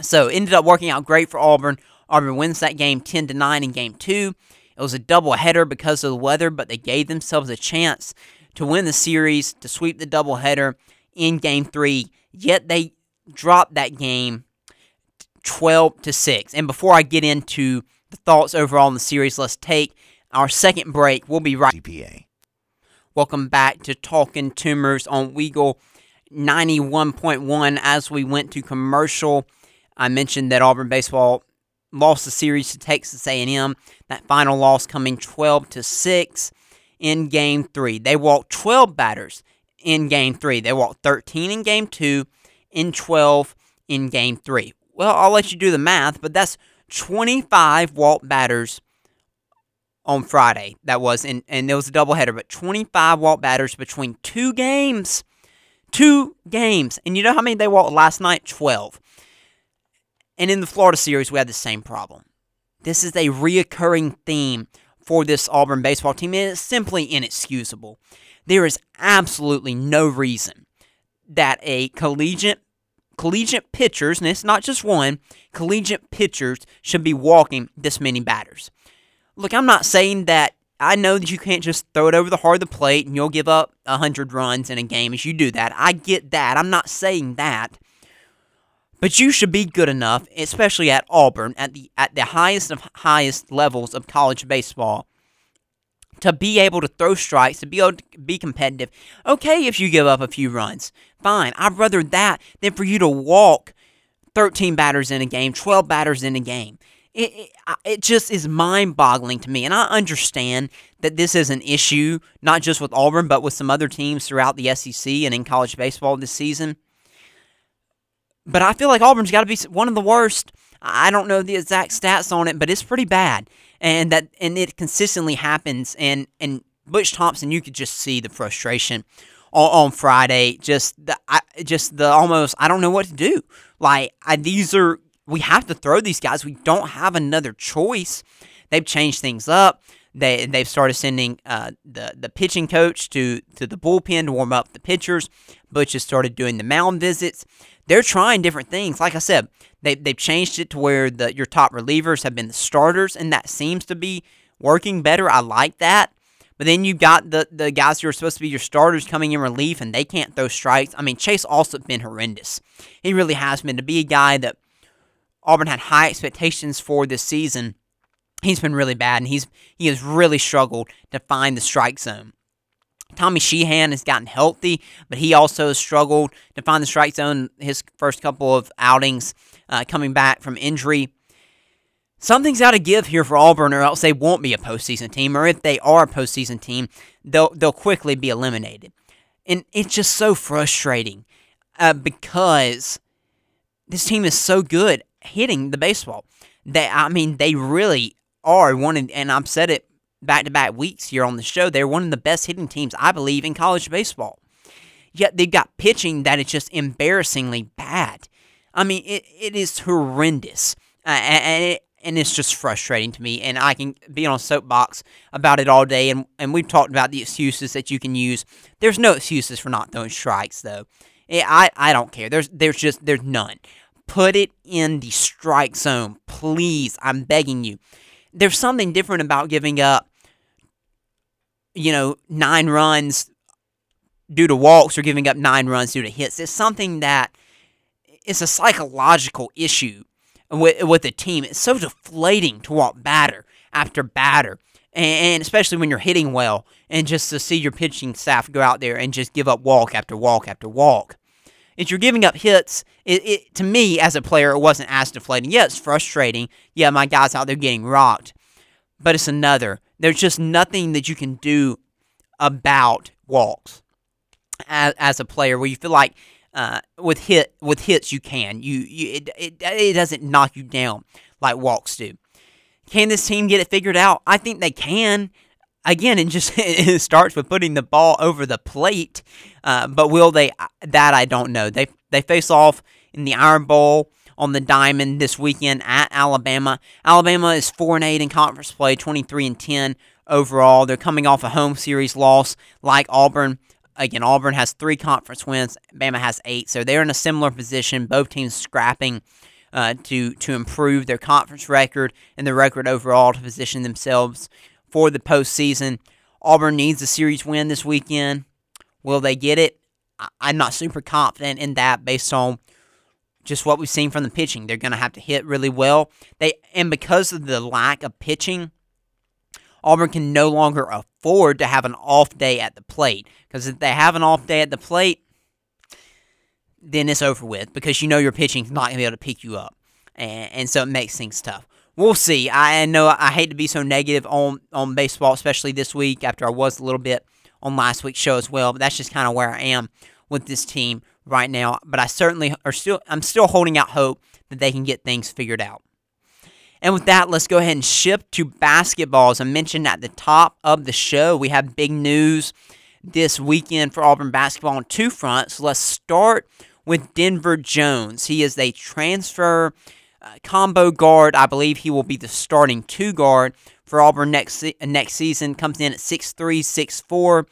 So 0.00 0.28
ended 0.28 0.54
up 0.54 0.64
working 0.64 0.90
out 0.90 1.04
great 1.04 1.28
for 1.28 1.38
Auburn. 1.38 1.78
Auburn 2.08 2.36
wins 2.36 2.60
that 2.60 2.76
game 2.76 3.00
10 3.00 3.28
to 3.28 3.34
9 3.34 3.64
in 3.64 3.72
game 3.72 3.94
two. 3.94 4.34
It 4.76 4.82
was 4.82 4.94
a 4.94 4.98
doubleheader 4.98 5.68
because 5.68 6.02
of 6.02 6.10
the 6.10 6.16
weather, 6.16 6.50
but 6.50 6.68
they 6.68 6.76
gave 6.76 7.06
themselves 7.06 7.48
a 7.48 7.56
chance 7.56 8.12
to 8.56 8.66
win 8.66 8.84
the 8.84 8.92
series, 8.92 9.52
to 9.54 9.68
sweep 9.68 9.98
the 9.98 10.06
doubleheader 10.06 10.74
in 11.14 11.38
game 11.38 11.64
three. 11.64 12.10
Yet 12.32 12.68
they 12.68 12.92
dropped 13.32 13.74
that 13.74 13.96
game 13.96 14.44
12 15.44 16.02
to 16.02 16.12
6. 16.12 16.54
And 16.54 16.66
before 16.66 16.92
I 16.92 17.02
get 17.02 17.24
into 17.24 17.82
the 18.10 18.16
thoughts 18.16 18.54
overall 18.54 18.88
in 18.88 18.94
the 18.94 19.00
series, 19.00 19.38
let's 19.38 19.56
take 19.56 19.94
our 20.34 20.48
second 20.48 20.92
break. 20.92 21.28
We'll 21.28 21.40
be 21.40 21.56
right. 21.56 21.74
GPA. 21.74 22.26
Welcome 23.14 23.48
back 23.48 23.82
to 23.84 23.94
Talking 23.94 24.50
Toomers 24.50 25.06
on 25.06 25.34
Weagle 25.34 25.76
91.1. 26.32 27.78
As 27.82 28.10
we 28.10 28.24
went 28.24 28.50
to 28.52 28.62
commercial, 28.62 29.46
I 29.96 30.08
mentioned 30.08 30.50
that 30.50 30.62
Auburn 30.62 30.88
baseball 30.88 31.44
lost 31.92 32.24
the 32.24 32.32
series 32.32 32.72
to 32.72 32.78
Texas 32.78 33.26
A&M. 33.26 33.76
That 34.08 34.26
final 34.26 34.58
loss 34.58 34.86
coming 34.86 35.16
12 35.16 35.70
to 35.70 35.82
6 35.82 36.52
in 36.98 37.28
game 37.28 37.64
3. 37.64 38.00
They 38.00 38.16
walked 38.16 38.50
12 38.50 38.96
batters 38.96 39.44
in 39.78 40.08
game 40.08 40.34
3. 40.34 40.60
They 40.60 40.72
walked 40.72 41.02
13 41.04 41.52
in 41.52 41.62
game 41.62 41.86
2 41.86 42.24
in 42.72 42.90
12 42.90 43.54
in 43.86 44.08
game 44.08 44.36
3. 44.36 44.72
Well, 44.92 45.14
I'll 45.14 45.30
let 45.30 45.52
you 45.52 45.58
do 45.58 45.70
the 45.70 45.78
math, 45.78 46.20
but 46.20 46.34
that's 46.34 46.58
25 46.90 47.92
walk 47.92 48.26
batters 48.26 48.80
on 50.04 50.22
Friday. 50.22 50.76
That 50.84 51.00
was, 51.00 51.24
and, 51.24 51.42
and 51.48 51.70
it 51.70 51.74
was 51.74 51.88
a 51.88 51.92
doubleheader, 51.92 52.34
but 52.34 52.48
25 52.48 53.18
walk 53.18 53.40
batters 53.40 53.74
between 53.74 54.16
two 54.22 54.52
games. 54.52 55.24
Two 55.92 56.36
games. 56.48 56.98
And 57.06 57.16
you 57.16 57.22
know 57.22 57.34
how 57.34 57.42
many 57.42 57.54
they 57.54 57.68
walked 57.68 57.92
last 57.92 58.20
night? 58.20 58.44
12. 58.44 59.00
And 60.36 60.50
in 60.50 60.60
the 60.60 60.66
Florida 60.66 60.96
series, 60.96 61.30
we 61.30 61.38
had 61.38 61.48
the 61.48 61.52
same 61.52 61.82
problem. 61.82 62.24
This 62.82 63.04
is 63.04 63.14
a 63.16 63.28
reoccurring 63.28 64.16
theme 64.26 64.66
for 65.00 65.24
this 65.24 65.48
Auburn 65.50 65.82
baseball 65.82 66.14
team, 66.14 66.34
and 66.34 66.52
it's 66.52 66.60
simply 66.60 67.10
inexcusable. 67.10 67.98
There 68.46 68.66
is 68.66 68.78
absolutely 68.98 69.74
no 69.74 70.06
reason 70.06 70.66
that 71.28 71.58
a 71.62 71.88
collegiate 71.90 72.60
collegiate 73.16 73.70
pitchers, 73.70 74.18
and 74.18 74.28
it's 74.28 74.42
not 74.42 74.62
just 74.62 74.82
one, 74.82 75.20
collegiate 75.52 76.10
pitchers 76.10 76.58
should 76.82 77.04
be 77.04 77.14
walking 77.14 77.68
this 77.76 78.00
many 78.00 78.18
batters. 78.18 78.72
Look, 79.36 79.52
I'm 79.52 79.66
not 79.66 79.84
saying 79.84 80.26
that 80.26 80.54
I 80.78 80.96
know 80.96 81.18
that 81.18 81.30
you 81.30 81.38
can't 81.38 81.62
just 81.62 81.86
throw 81.94 82.08
it 82.08 82.14
over 82.14 82.30
the 82.30 82.38
heart 82.38 82.56
of 82.56 82.68
the 82.68 82.76
plate 82.76 83.06
and 83.06 83.16
you'll 83.16 83.28
give 83.28 83.48
up 83.48 83.74
100 83.86 84.32
runs 84.32 84.70
in 84.70 84.78
a 84.78 84.82
game 84.82 85.14
as 85.14 85.24
you 85.24 85.32
do 85.32 85.50
that. 85.52 85.72
I 85.76 85.92
get 85.92 86.30
that. 86.32 86.56
I'm 86.56 86.70
not 86.70 86.88
saying 86.88 87.34
that. 87.36 87.78
But 89.00 89.20
you 89.20 89.30
should 89.30 89.52
be 89.52 89.64
good 89.64 89.88
enough, 89.88 90.26
especially 90.36 90.90
at 90.90 91.04
Auburn, 91.10 91.54
at 91.56 91.74
the 91.74 91.90
at 91.98 92.14
the 92.14 92.24
highest 92.24 92.70
of 92.70 92.88
highest 92.96 93.52
levels 93.52 93.92
of 93.92 94.06
college 94.06 94.48
baseball, 94.48 95.06
to 96.20 96.32
be 96.32 96.58
able 96.58 96.80
to 96.80 96.88
throw 96.88 97.14
strikes, 97.14 97.60
to 97.60 97.66
be 97.66 97.80
able 97.80 97.94
to 97.94 98.18
be 98.18 98.38
competitive. 98.38 98.90
Okay, 99.26 99.66
if 99.66 99.78
you 99.78 99.90
give 99.90 100.06
up 100.06 100.22
a 100.22 100.28
few 100.28 100.48
runs, 100.48 100.90
fine. 101.22 101.52
I'd 101.56 101.76
rather 101.76 102.02
that 102.02 102.40
than 102.62 102.72
for 102.72 102.84
you 102.84 102.98
to 103.00 103.08
walk 103.08 103.74
13 104.34 104.74
batters 104.74 105.10
in 105.10 105.20
a 105.20 105.26
game, 105.26 105.52
12 105.52 105.86
batters 105.86 106.22
in 106.22 106.34
a 106.34 106.40
game 106.40 106.78
it, 107.14 107.32
it, 107.32 107.50
it 107.84 108.00
just 108.02 108.30
is 108.30 108.48
mind 108.48 108.96
boggling 108.96 109.38
to 109.40 109.50
me. 109.50 109.64
And 109.64 109.72
I 109.72 109.84
understand 109.84 110.68
that 111.00 111.16
this 111.16 111.34
is 111.34 111.48
an 111.48 111.62
issue, 111.62 112.18
not 112.42 112.60
just 112.60 112.80
with 112.80 112.92
Auburn, 112.92 113.28
but 113.28 113.42
with 113.42 113.54
some 113.54 113.70
other 113.70 113.88
teams 113.88 114.26
throughout 114.26 114.56
the 114.56 114.74
SEC 114.74 115.12
and 115.12 115.32
in 115.32 115.44
college 115.44 115.76
baseball 115.76 116.16
this 116.16 116.32
season. 116.32 116.76
But 118.44 118.62
I 118.62 118.72
feel 118.72 118.88
like 118.88 119.00
Auburn's 119.00 119.30
got 119.30 119.40
to 119.40 119.46
be 119.46 119.56
one 119.68 119.88
of 119.88 119.94
the 119.94 120.00
worst. 120.00 120.52
I 120.82 121.10
don't 121.10 121.28
know 121.28 121.42
the 121.42 121.56
exact 121.56 121.92
stats 121.92 122.34
on 122.34 122.48
it, 122.48 122.58
but 122.58 122.68
it's 122.68 122.82
pretty 122.82 123.06
bad. 123.06 123.48
And 123.80 124.12
that 124.12 124.28
and 124.40 124.58
it 124.58 124.76
consistently 124.76 125.34
happens. 125.34 125.96
And 125.98 126.26
and 126.40 126.62
Butch 126.86 127.12
Thompson, 127.12 127.50
you 127.50 127.62
could 127.62 127.74
just 127.74 127.94
see 127.94 128.20
the 128.20 128.28
frustration 128.28 129.04
on, 129.52 129.92
Friday. 129.92 130.58
Just 130.60 131.06
the, 131.06 131.16
I, 131.28 131.40
just 131.62 131.96
the 131.96 132.06
almost 132.06 132.54
I 132.58 132.68
don't 132.68 132.80
know 132.80 132.90
what 132.90 133.06
to 133.06 133.14
do. 133.14 133.42
Like 133.78 134.12
I, 134.26 134.36
these 134.36 134.74
are 134.74 134.98
we 135.26 135.40
have 135.40 135.66
to 135.66 135.74
throw 135.74 136.00
these 136.00 136.20
guys. 136.20 136.44
We 136.44 136.54
don't 136.64 136.90
have 136.90 137.16
another 137.16 137.52
choice. 137.52 138.22
They've 138.70 138.84
changed 138.84 139.20
things 139.20 139.48
up. 139.48 139.82
They 140.14 140.46
they've 140.46 140.68
started 140.68 140.94
sending 140.94 141.40
uh, 141.44 141.72
the 141.84 142.14
the 142.16 142.28
pitching 142.28 142.68
coach 142.68 143.10
to 143.10 143.40
to 143.56 143.66
the 143.66 143.76
bullpen 143.76 144.26
to 144.26 144.32
warm 144.32 144.52
up 144.52 144.72
the 144.72 144.80
pitchers. 144.80 145.28
Butch 145.72 145.92
has 145.94 146.04
started 146.04 146.36
doing 146.36 146.56
the 146.56 146.64
mound 146.64 147.00
visits. 147.00 147.44
They're 147.86 148.02
trying 148.02 148.40
different 148.40 148.68
things. 148.68 149.00
Like 149.00 149.14
I 149.14 149.18
said, 149.18 149.48
they 149.82 149.96
they've 149.96 150.16
changed 150.16 150.58
it 150.58 150.70
to 150.70 150.78
where 150.78 151.10
the 151.10 151.34
your 151.34 151.46
top 151.46 151.72
relievers 151.72 152.22
have 152.22 152.34
been 152.34 152.46
the 152.46 152.54
starters, 152.54 153.16
and 153.16 153.32
that 153.32 153.48
seems 153.48 153.84
to 153.86 153.96
be 153.96 154.22
working 154.60 155.02
better. 155.02 155.28
I 155.28 155.40
like 155.40 155.78
that. 155.78 156.12
But 156.56 156.68
then 156.68 156.84
you've 156.84 156.98
got 156.98 157.30
the, 157.30 157.48
the 157.50 157.72
guys 157.72 158.00
who 158.00 158.08
are 158.08 158.12
supposed 158.12 158.36
to 158.36 158.40
be 158.40 158.48
your 158.48 158.60
starters 158.60 159.08
coming 159.08 159.32
in 159.32 159.40
relief 159.40 159.80
and 159.80 159.92
they 159.92 160.04
can't 160.04 160.36
throw 160.36 160.46
strikes. 160.46 160.94
I 160.96 161.02
mean, 161.02 161.16
Chase 161.16 161.44
Allsup 161.44 161.84
been 161.86 162.00
horrendous. 162.00 162.60
He 163.02 163.12
really 163.12 163.34
has 163.34 163.62
been. 163.62 163.76
To 163.76 163.82
be 163.82 163.98
a 163.98 164.04
guy 164.04 164.38
that 164.38 164.56
Auburn 165.44 165.66
had 165.66 165.80
high 165.80 166.08
expectations 166.08 166.80
for 166.80 167.06
this 167.06 167.22
season, 167.22 167.74
he's 168.44 168.60
been 168.60 168.74
really 168.74 168.94
bad 168.94 169.22
and 169.22 169.28
he's 169.28 169.46
he 169.76 169.86
has 169.88 170.02
really 170.02 170.38
struggled 170.38 170.88
to 171.10 171.18
find 171.18 171.56
the 171.56 171.60
strike 171.60 171.98
zone. 171.98 172.32
Tommy 173.16 173.40
Sheehan 173.40 173.92
has 173.92 174.02
gotten 174.02 174.26
healthy, 174.26 174.80
but 175.08 175.18
he 175.18 175.34
also 175.34 175.72
struggled 175.72 176.32
to 176.54 176.62
find 176.62 176.82
the 176.82 176.86
strike 176.86 177.14
zone 177.14 177.48
his 177.58 177.82
first 177.96 178.22
couple 178.22 178.56
of 178.56 178.72
outings 178.78 179.34
uh, 179.68 179.84
coming 179.86 180.12
back 180.12 180.40
from 180.40 180.56
injury. 180.56 181.10
Something's 182.18 182.58
got 182.58 182.72
to 182.72 182.78
give 182.78 183.06
here 183.06 183.22
for 183.22 183.36
Auburn, 183.36 183.74
or 183.74 183.82
else 183.82 184.00
they 184.00 184.12
won't 184.12 184.42
be 184.42 184.54
a 184.54 184.58
postseason 184.58 185.12
team. 185.12 185.36
Or 185.36 185.46
if 185.46 185.62
they 185.62 185.78
are 185.80 186.04
a 186.04 186.08
postseason 186.08 186.60
team, 186.60 186.88
they'll 187.24 187.50
they'll 187.54 187.72
quickly 187.72 188.14
be 188.14 188.30
eliminated. 188.30 188.92
And 189.46 189.64
it's 189.72 189.94
just 189.94 190.16
so 190.16 190.34
frustrating 190.34 191.24
uh, 191.78 191.92
because 191.92 192.98
this 193.86 194.06
team 194.06 194.24
is 194.24 194.36
so 194.36 194.62
good 194.62 195.04
hitting 195.24 195.70
the 195.70 195.78
baseball. 195.78 196.24
They, 196.64 196.88
I 196.88 197.08
mean, 197.08 197.36
they 197.36 197.54
really 197.54 198.16
are 198.42 198.76
one 198.76 198.96
of, 198.96 199.10
and 199.12 199.30
I've 199.32 199.48
said 199.48 199.70
it 199.70 199.86
back 200.22 200.44
to 200.44 200.50
back 200.50 200.76
weeks 200.76 201.08
here 201.08 201.24
on 201.24 201.36
the 201.36 201.42
show. 201.42 201.70
They're 201.70 201.88
one 201.88 202.04
of 202.04 202.10
the 202.10 202.16
best 202.16 202.46
hitting 202.46 202.68
teams, 202.68 202.94
I 202.98 203.12
believe, 203.12 203.44
in 203.44 203.54
college 203.54 203.90
baseball. 203.90 204.38
Yet 205.12 205.36
they've 205.36 205.50
got 205.50 205.76
pitching 205.76 206.24
that 206.24 206.38
is 206.38 206.46
just 206.46 206.72
embarrassingly 206.72 207.62
bad. 207.62 208.28
I 208.72 208.84
mean, 208.84 209.02
it, 209.06 209.24
it 209.40 209.54
is 209.54 209.80
horrendous. 209.80 210.74
Uh, 211.06 211.10
and 211.10 211.64
it, 211.64 211.82
and 212.02 212.18
it's 212.18 212.34
just 212.34 212.56
frustrating 212.56 213.12
to 213.12 213.22
me. 213.22 213.40
And 213.40 213.58
I 213.58 213.74
can 213.74 213.94
be 214.12 214.26
on 214.26 214.34
a 214.34 214.38
soapbox 214.38 215.02
about 215.32 215.60
it 215.60 215.68
all 215.68 215.84
day. 215.84 216.10
And, 216.10 216.26
and 216.38 216.52
we've 216.52 216.68
talked 216.68 216.90
about 216.90 217.10
the 217.10 217.22
excuses 217.22 217.72
that 217.72 217.90
you 217.90 217.98
can 217.98 218.14
use. 218.14 218.44
There's 218.80 218.98
no 218.98 219.12
excuses 219.12 219.58
for 219.58 219.70
not 219.70 219.92
throwing 219.92 220.10
strikes, 220.10 220.62
though. 220.62 220.86
I, 221.30 221.70
I 221.76 221.92
don't 221.92 222.12
care. 222.12 222.28
There's 222.28 222.48
there's 222.50 222.76
just 222.76 223.04
there's 223.04 223.22
none. 223.22 223.58
Put 224.06 224.36
it 224.36 224.50
in 224.64 225.00
the 225.00 225.10
strike 225.10 225.76
zone, 225.76 226.18
please. 226.26 226.98
I'm 227.02 227.24
begging 227.24 227.64
you. 227.64 227.78
There's 228.32 228.58
something 228.58 228.92
different 228.92 229.22
about 229.22 229.48
giving 229.48 229.80
up, 229.80 230.08
you 231.74 231.92
know, 231.92 232.16
nine 232.28 232.68
runs 232.68 233.30
due 234.32 234.46
to 234.46 234.56
walks 234.56 234.96
or 234.96 235.02
giving 235.02 235.28
up 235.28 235.36
nine 235.36 235.66
runs 235.66 235.92
due 235.92 236.02
to 236.02 236.10
hits. 236.10 236.40
It's 236.40 236.52
something 236.52 237.00
that 237.00 237.34
is 238.24 238.40
a 238.40 238.46
psychological 238.46 239.50
issue 239.54 240.04
with 240.50 240.82
with 240.82 241.02
the 241.02 241.10
team. 241.10 241.44
It's 241.44 241.58
so 241.58 241.78
deflating 241.78 242.60
to 242.62 242.72
walk 242.72 243.02
batter 243.02 243.44
after 243.72 244.02
batter, 244.02 244.58
and, 244.92 245.42
especially 245.42 245.78
when 245.78 245.90
you're 245.90 245.98
hitting 245.98 246.32
well, 246.32 246.66
and 246.88 247.06
just 247.06 247.30
to 247.30 247.38
see 247.38 247.56
your 247.56 247.72
pitching 247.72 248.14
staff 248.14 248.50
go 248.50 248.62
out 248.62 248.80
there 248.80 248.96
and 248.96 249.12
just 249.12 249.32
give 249.32 249.48
up 249.48 249.60
walk 249.60 249.94
after 249.94 250.16
walk 250.16 250.48
after 250.48 250.68
walk. 250.68 251.16
If 251.76 251.90
you're 251.90 251.98
giving 251.98 252.24
up 252.24 252.36
hits, 252.36 252.84
it, 253.04 253.26
it 253.26 253.54
to 253.56 253.64
me 253.64 253.98
as 253.98 254.16
a 254.16 254.22
player, 254.22 254.52
it 254.52 254.58
wasn't 254.58 254.90
as 254.90 255.10
deflating. 255.10 255.50
Yeah, 255.50 255.64
it's 255.64 255.78
frustrating. 255.78 256.48
Yeah, 256.74 256.90
my 256.90 257.06
guys 257.06 257.34
out 257.34 257.46
there 257.46 257.56
getting 257.56 257.84
rocked, 257.84 258.32
but 259.00 259.14
it's 259.14 259.28
another. 259.28 259.80
There's 259.98 260.18
just 260.18 260.38
nothing 260.38 260.92
that 260.92 261.08
you 261.08 261.14
can 261.14 261.34
do 261.36 261.78
about 262.38 263.10
walks 263.26 263.82
as, 264.68 264.94
as 264.98 265.20
a 265.20 265.24
player 265.24 265.58
where 265.58 265.68
you 265.68 265.76
feel 265.76 265.90
like 265.90 266.14
uh, 266.52 266.80
with 266.98 267.26
hit 267.26 267.54
with 267.60 267.80
hits 267.80 268.12
you 268.12 268.20
can 268.20 268.62
you 268.62 268.78
you 268.78 269.14
it, 269.14 269.28
it, 269.36 269.54
it 269.60 269.92
doesn't 269.94 270.22
knock 270.22 270.56
you 270.56 270.62
down 270.62 271.04
like 271.40 271.56
walks 271.56 271.96
do. 271.96 272.16
Can 272.86 273.08
this 273.08 273.26
team 273.26 273.46
get 273.46 273.60
it 273.60 273.70
figured 273.70 273.96
out? 273.96 274.22
I 274.26 274.36
think 274.36 274.60
they 274.60 274.70
can. 274.70 275.30
Again, 275.84 276.18
it 276.18 276.28
just 276.28 276.52
it 276.56 277.00
starts 277.00 277.36
with 277.36 277.48
putting 277.48 277.74
the 277.74 277.82
ball 277.82 278.16
over 278.18 278.46
the 278.46 278.58
plate. 278.58 279.22
Uh, 279.62 279.86
but 279.86 280.08
will 280.08 280.30
they? 280.30 280.50
That 280.80 281.14
I 281.14 281.24
don't 281.24 281.52
know. 281.52 281.70
They 281.70 281.86
they 282.10 282.22
face 282.22 282.50
off 282.50 282.82
in 283.12 283.24
the 283.24 283.34
Iron 283.34 283.64
Bowl 283.64 284.10
on 284.36 284.52
the 284.52 284.60
diamond 284.60 285.20
this 285.20 285.38
weekend 285.38 285.82
at 285.84 286.08
Alabama. 286.10 286.80
Alabama 287.04 287.48
is 287.48 287.70
four 287.70 287.96
and 287.96 288.04
eight 288.04 288.20
in 288.20 288.28
conference 288.28 288.72
play, 288.72 288.96
twenty 288.96 289.22
three 289.22 289.46
and 289.46 289.58
ten 289.58 289.96
overall. 290.26 290.86
They're 290.86 290.96
coming 290.96 291.26
off 291.26 291.44
a 291.44 291.50
home 291.50 291.76
series 291.76 292.16
loss 292.16 292.56
like 292.82 293.06
Auburn 293.08 293.58
again, 293.96 294.22
Auburn 294.22 294.54
has 294.54 294.72
three 294.72 294.96
conference 294.96 295.46
wins. 295.46 295.76
Bama 295.94 296.18
has 296.18 296.40
eight, 296.44 296.68
so 296.68 296.84
they're 296.84 297.02
in 297.02 297.10
a 297.10 297.14
similar 297.14 297.50
position. 297.50 298.06
Both 298.06 298.30
teams 298.30 298.54
scrapping 298.54 299.22
uh, 299.72 299.94
to 300.04 300.34
to 300.34 300.52
improve 300.52 301.06
their 301.06 301.18
conference 301.18 301.68
record 301.68 302.12
and 302.36 302.46
their 302.46 302.54
record 302.54 302.88
overall 302.88 303.32
to 303.32 303.40
position 303.40 303.82
themselves 303.82 304.48
for 304.94 305.10
the 305.10 305.18
postseason. 305.18 305.98
Auburn 306.40 306.76
needs 306.76 307.02
a 307.02 307.06
series 307.08 307.44
win 307.44 307.66
this 307.66 307.84
weekend. 307.84 308.44
Will 309.02 309.20
they 309.20 309.34
get 309.34 309.58
it? 309.58 309.80
I'm 310.40 310.56
not 310.56 310.72
super 310.72 311.00
confident 311.00 311.58
in 311.58 311.74
that 311.74 312.04
based 312.04 312.32
on 312.32 312.60
just 313.42 313.66
what 313.66 313.76
we've 313.76 313.88
seen 313.88 314.12
from 314.12 314.22
the 314.22 314.30
pitching. 314.30 314.68
They're 314.68 314.76
going 314.76 314.92
to 314.92 314.98
have 314.98 315.10
to 315.14 315.20
hit 315.20 315.44
really 315.44 315.68
well. 315.68 316.12
They 316.38 316.52
and 316.74 316.90
because 316.90 317.32
of 317.32 317.46
the 317.46 317.58
lack 317.58 318.04
of 318.04 318.16
pitching, 318.20 318.70
Auburn 319.82 320.10
can 320.10 320.32
no 320.32 320.48
longer 320.48 320.84
afford 320.84 321.58
to 321.58 321.66
have 321.66 321.84
an 321.84 321.96
off 321.96 322.38
day 322.38 322.60
at 322.60 322.76
the 322.76 322.82
plate. 322.82 323.26
Because 323.48 323.66
if 323.66 323.80
they 323.80 323.90
have 323.90 324.14
an 324.14 324.22
off 324.22 324.46
day 324.46 324.60
at 324.60 324.70
the 324.70 324.78
plate, 324.78 325.24
then 326.80 327.08
it's 327.08 327.20
over 327.20 327.44
with 327.44 327.72
because 327.72 328.00
you 328.00 328.06
know 328.06 328.18
your 328.18 328.30
pitching's 328.30 328.70
not 328.70 328.84
going 328.84 328.92
to 328.92 328.98
be 328.98 329.04
able 329.06 329.16
to 329.16 329.18
pick 329.18 329.42
you 329.42 329.56
up. 329.56 329.74
And, 330.14 330.52
and 330.52 330.70
so 330.70 330.84
it 330.84 330.88
makes 330.88 331.16
things 331.18 331.42
tough. 331.42 331.66
We'll 331.96 332.14
see. 332.14 332.50
I 332.50 332.86
know 332.86 333.14
I 333.16 333.30
hate 333.30 333.50
to 333.50 333.56
be 333.56 333.68
so 333.68 333.82
negative 333.82 334.26
on, 334.26 334.60
on 334.72 334.94
baseball, 334.94 335.32
especially 335.32 335.72
this 335.72 335.94
week 335.94 336.24
after 336.24 336.46
I 336.46 336.50
was 336.50 336.80
a 336.80 336.84
little 336.84 336.98
bit 336.98 337.24
on 337.62 337.76
last 337.76 338.02
week's 338.02 338.18
show 338.18 338.36
as 338.36 338.50
well. 338.50 338.72
But 338.72 338.80
that's 338.80 338.96
just 338.96 339.12
kind 339.12 339.28
of 339.28 339.34
where 339.34 339.50
I 339.50 339.60
am 339.60 339.88
with 340.28 340.46
this 340.46 340.64
team 340.64 341.02
right 341.24 341.48
now. 341.48 341.78
But 341.84 342.00
I 342.00 342.06
certainly 342.06 342.54
are 342.64 342.72
still 342.72 343.00
I'm 343.06 343.22
still 343.22 343.46
holding 343.46 343.78
out 343.78 343.90
hope 343.90 344.20
that 344.48 344.58
they 344.58 344.72
can 344.72 344.82
get 344.84 345.04
things 345.04 345.30
figured 345.30 345.60
out. 345.60 345.82
And 346.82 346.92
with 346.92 347.06
that, 347.06 347.30
let's 347.30 347.46
go 347.46 347.58
ahead 347.58 347.76
and 347.76 347.84
shift 347.84 348.30
to 348.32 348.44
basketball. 348.44 349.30
As 349.30 349.40
I 349.40 349.44
mentioned 349.44 349.86
at 349.86 350.00
the 350.00 350.08
top 350.08 350.58
of 350.62 350.84
the 350.84 350.92
show, 350.92 351.36
we 351.36 351.48
have 351.48 351.76
big 351.76 351.90
news 351.90 352.52
this 353.02 353.40
weekend 353.40 353.94
for 353.94 354.02
Auburn 354.02 354.30
basketball 354.30 354.76
on 354.76 354.84
two 354.84 355.08
fronts. 355.10 355.60
Let's 355.60 355.80
start 355.80 356.46
with 356.84 357.14
Denver 357.14 357.56
Jones. 357.56 358.26
He 358.26 358.42
is 358.42 358.58
a 358.58 358.70
transfer 358.72 359.72
uh, 360.24 360.38
combo 360.42 360.90
guard. 360.90 361.36
I 361.36 361.46
believe 361.46 361.78
he 361.78 361.90
will 361.90 362.02
be 362.02 362.16
the 362.16 362.28
starting 362.28 362.82
two 362.82 363.12
guard 363.12 363.54
for 363.84 364.00
Auburn 364.00 364.30
next 364.30 364.64
next 364.80 365.14
season. 365.14 365.54
Comes 365.54 365.80
in 365.80 365.92
at 365.92 365.98
6'3", 365.98 366.60
6'4", 366.60 367.46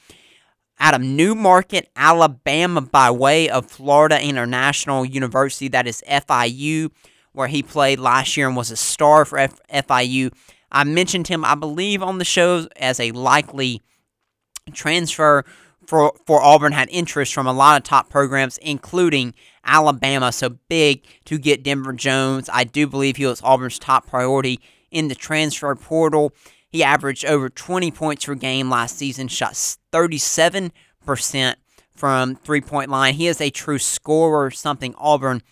out 0.81 0.95
of 0.95 1.03
New 1.03 1.35
Market, 1.35 1.89
Alabama, 1.95 2.81
by 2.81 3.11
way 3.11 3.49
of 3.49 3.67
Florida 3.67 4.21
International 4.21 5.05
University. 5.05 5.69
That 5.69 5.87
is 5.87 6.03
FIU 6.09 6.91
where 7.33 7.49
he 7.49 7.63
played 7.63 7.99
last 7.99 8.37
year 8.37 8.47
and 8.47 8.57
was 8.57 8.71
a 8.71 8.77
star 8.77 9.25
for 9.25 9.39
F- 9.39 9.61
FIU. 9.73 10.33
I 10.71 10.85
mentioned 10.85 11.29
him, 11.29 11.45
I 11.45 11.55
believe, 11.55 12.03
on 12.03 12.19
the 12.19 12.25
show 12.25 12.67
as 12.77 13.01
a 13.01 13.11
likely 13.13 13.81
transfer 14.73 15.45
for, 15.87 16.13
for 16.27 16.43
Auburn. 16.43 16.73
Had 16.73 16.89
interest 16.91 17.35
from 17.35 17.47
a 17.47 17.53
lot 17.53 17.77
of 17.77 17.85
top 17.85 18.09
programs, 18.09 18.59
including 18.59 19.35
Alabama. 19.65 20.33
So 20.33 20.51
big 20.69 21.05
to 21.27 21.39
get 21.39 21.63
Denver 21.63 21.93
Jones. 21.93 22.49
I 22.53 22.65
do 22.65 22.87
believe 22.87 23.17
he 23.17 23.27
was 23.27 23.43
Auburn's 23.43 23.79
top 23.79 24.07
priority 24.07 24.61
in 24.91 25.09
the 25.09 25.15
transfer 25.15 25.75
portal. 25.75 26.33
He 26.69 26.83
averaged 26.83 27.25
over 27.25 27.49
20 27.51 27.91
points 27.91 28.25
per 28.25 28.35
game 28.35 28.71
last 28.71 28.97
season, 28.97 29.29
shot 29.29 29.53
37% 29.93 30.73
from 31.95 32.35
three 32.37 32.61
point 32.61 32.91
line. 32.91 33.15
He 33.15 33.27
is 33.27 33.41
a 33.41 33.51
true 33.51 33.79
scorer, 33.79 34.51
something 34.51 34.95
Auburn 34.97 35.43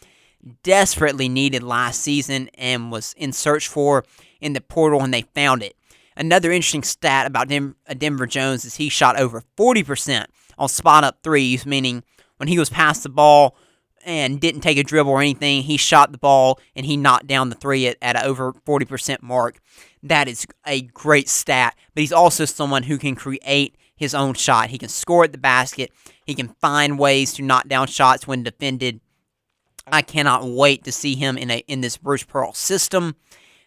desperately 0.62 1.28
needed 1.28 1.62
last 1.62 2.00
season 2.00 2.48
and 2.54 2.90
was 2.90 3.14
in 3.18 3.32
search 3.32 3.68
for 3.68 4.04
in 4.40 4.54
the 4.54 4.60
portal 4.60 5.02
and 5.02 5.12
they 5.12 5.22
found 5.34 5.62
it. 5.62 5.76
Another 6.20 6.52
interesting 6.52 6.82
stat 6.82 7.26
about 7.26 7.48
Dem- 7.48 7.76
uh, 7.88 7.94
Denver 7.94 8.26
Jones 8.26 8.66
is 8.66 8.76
he 8.76 8.90
shot 8.90 9.18
over 9.18 9.42
40% 9.56 10.26
on 10.58 10.68
spot 10.68 11.02
up 11.02 11.22
threes, 11.22 11.64
meaning 11.64 12.04
when 12.36 12.46
he 12.46 12.58
was 12.58 12.68
past 12.68 13.02
the 13.02 13.08
ball 13.08 13.56
and 14.04 14.38
didn't 14.38 14.60
take 14.60 14.76
a 14.76 14.82
dribble 14.82 15.10
or 15.10 15.20
anything, 15.20 15.62
he 15.62 15.78
shot 15.78 16.12
the 16.12 16.18
ball 16.18 16.60
and 16.76 16.84
he 16.84 16.98
knocked 16.98 17.26
down 17.26 17.48
the 17.48 17.54
three 17.54 17.86
at, 17.86 17.96
at 18.02 18.22
over 18.22 18.52
40% 18.52 19.22
mark. 19.22 19.60
That 20.02 20.28
is 20.28 20.46
a 20.66 20.82
great 20.82 21.28
stat, 21.30 21.74
but 21.94 22.02
he's 22.02 22.12
also 22.12 22.44
someone 22.44 22.82
who 22.82 22.98
can 22.98 23.14
create 23.14 23.76
his 23.96 24.14
own 24.14 24.34
shot. 24.34 24.68
He 24.68 24.78
can 24.78 24.90
score 24.90 25.24
at 25.24 25.32
the 25.32 25.38
basket. 25.38 25.90
He 26.26 26.34
can 26.34 26.48
find 26.60 26.98
ways 26.98 27.32
to 27.34 27.42
knock 27.42 27.66
down 27.66 27.86
shots 27.86 28.26
when 28.26 28.42
defended. 28.42 29.00
I 29.86 30.02
cannot 30.02 30.44
wait 30.44 30.84
to 30.84 30.92
see 30.92 31.14
him 31.14 31.38
in 31.38 31.50
a 31.50 31.58
in 31.66 31.80
this 31.80 31.96
Bruce 31.96 32.24
Pearl 32.24 32.52
system, 32.52 33.16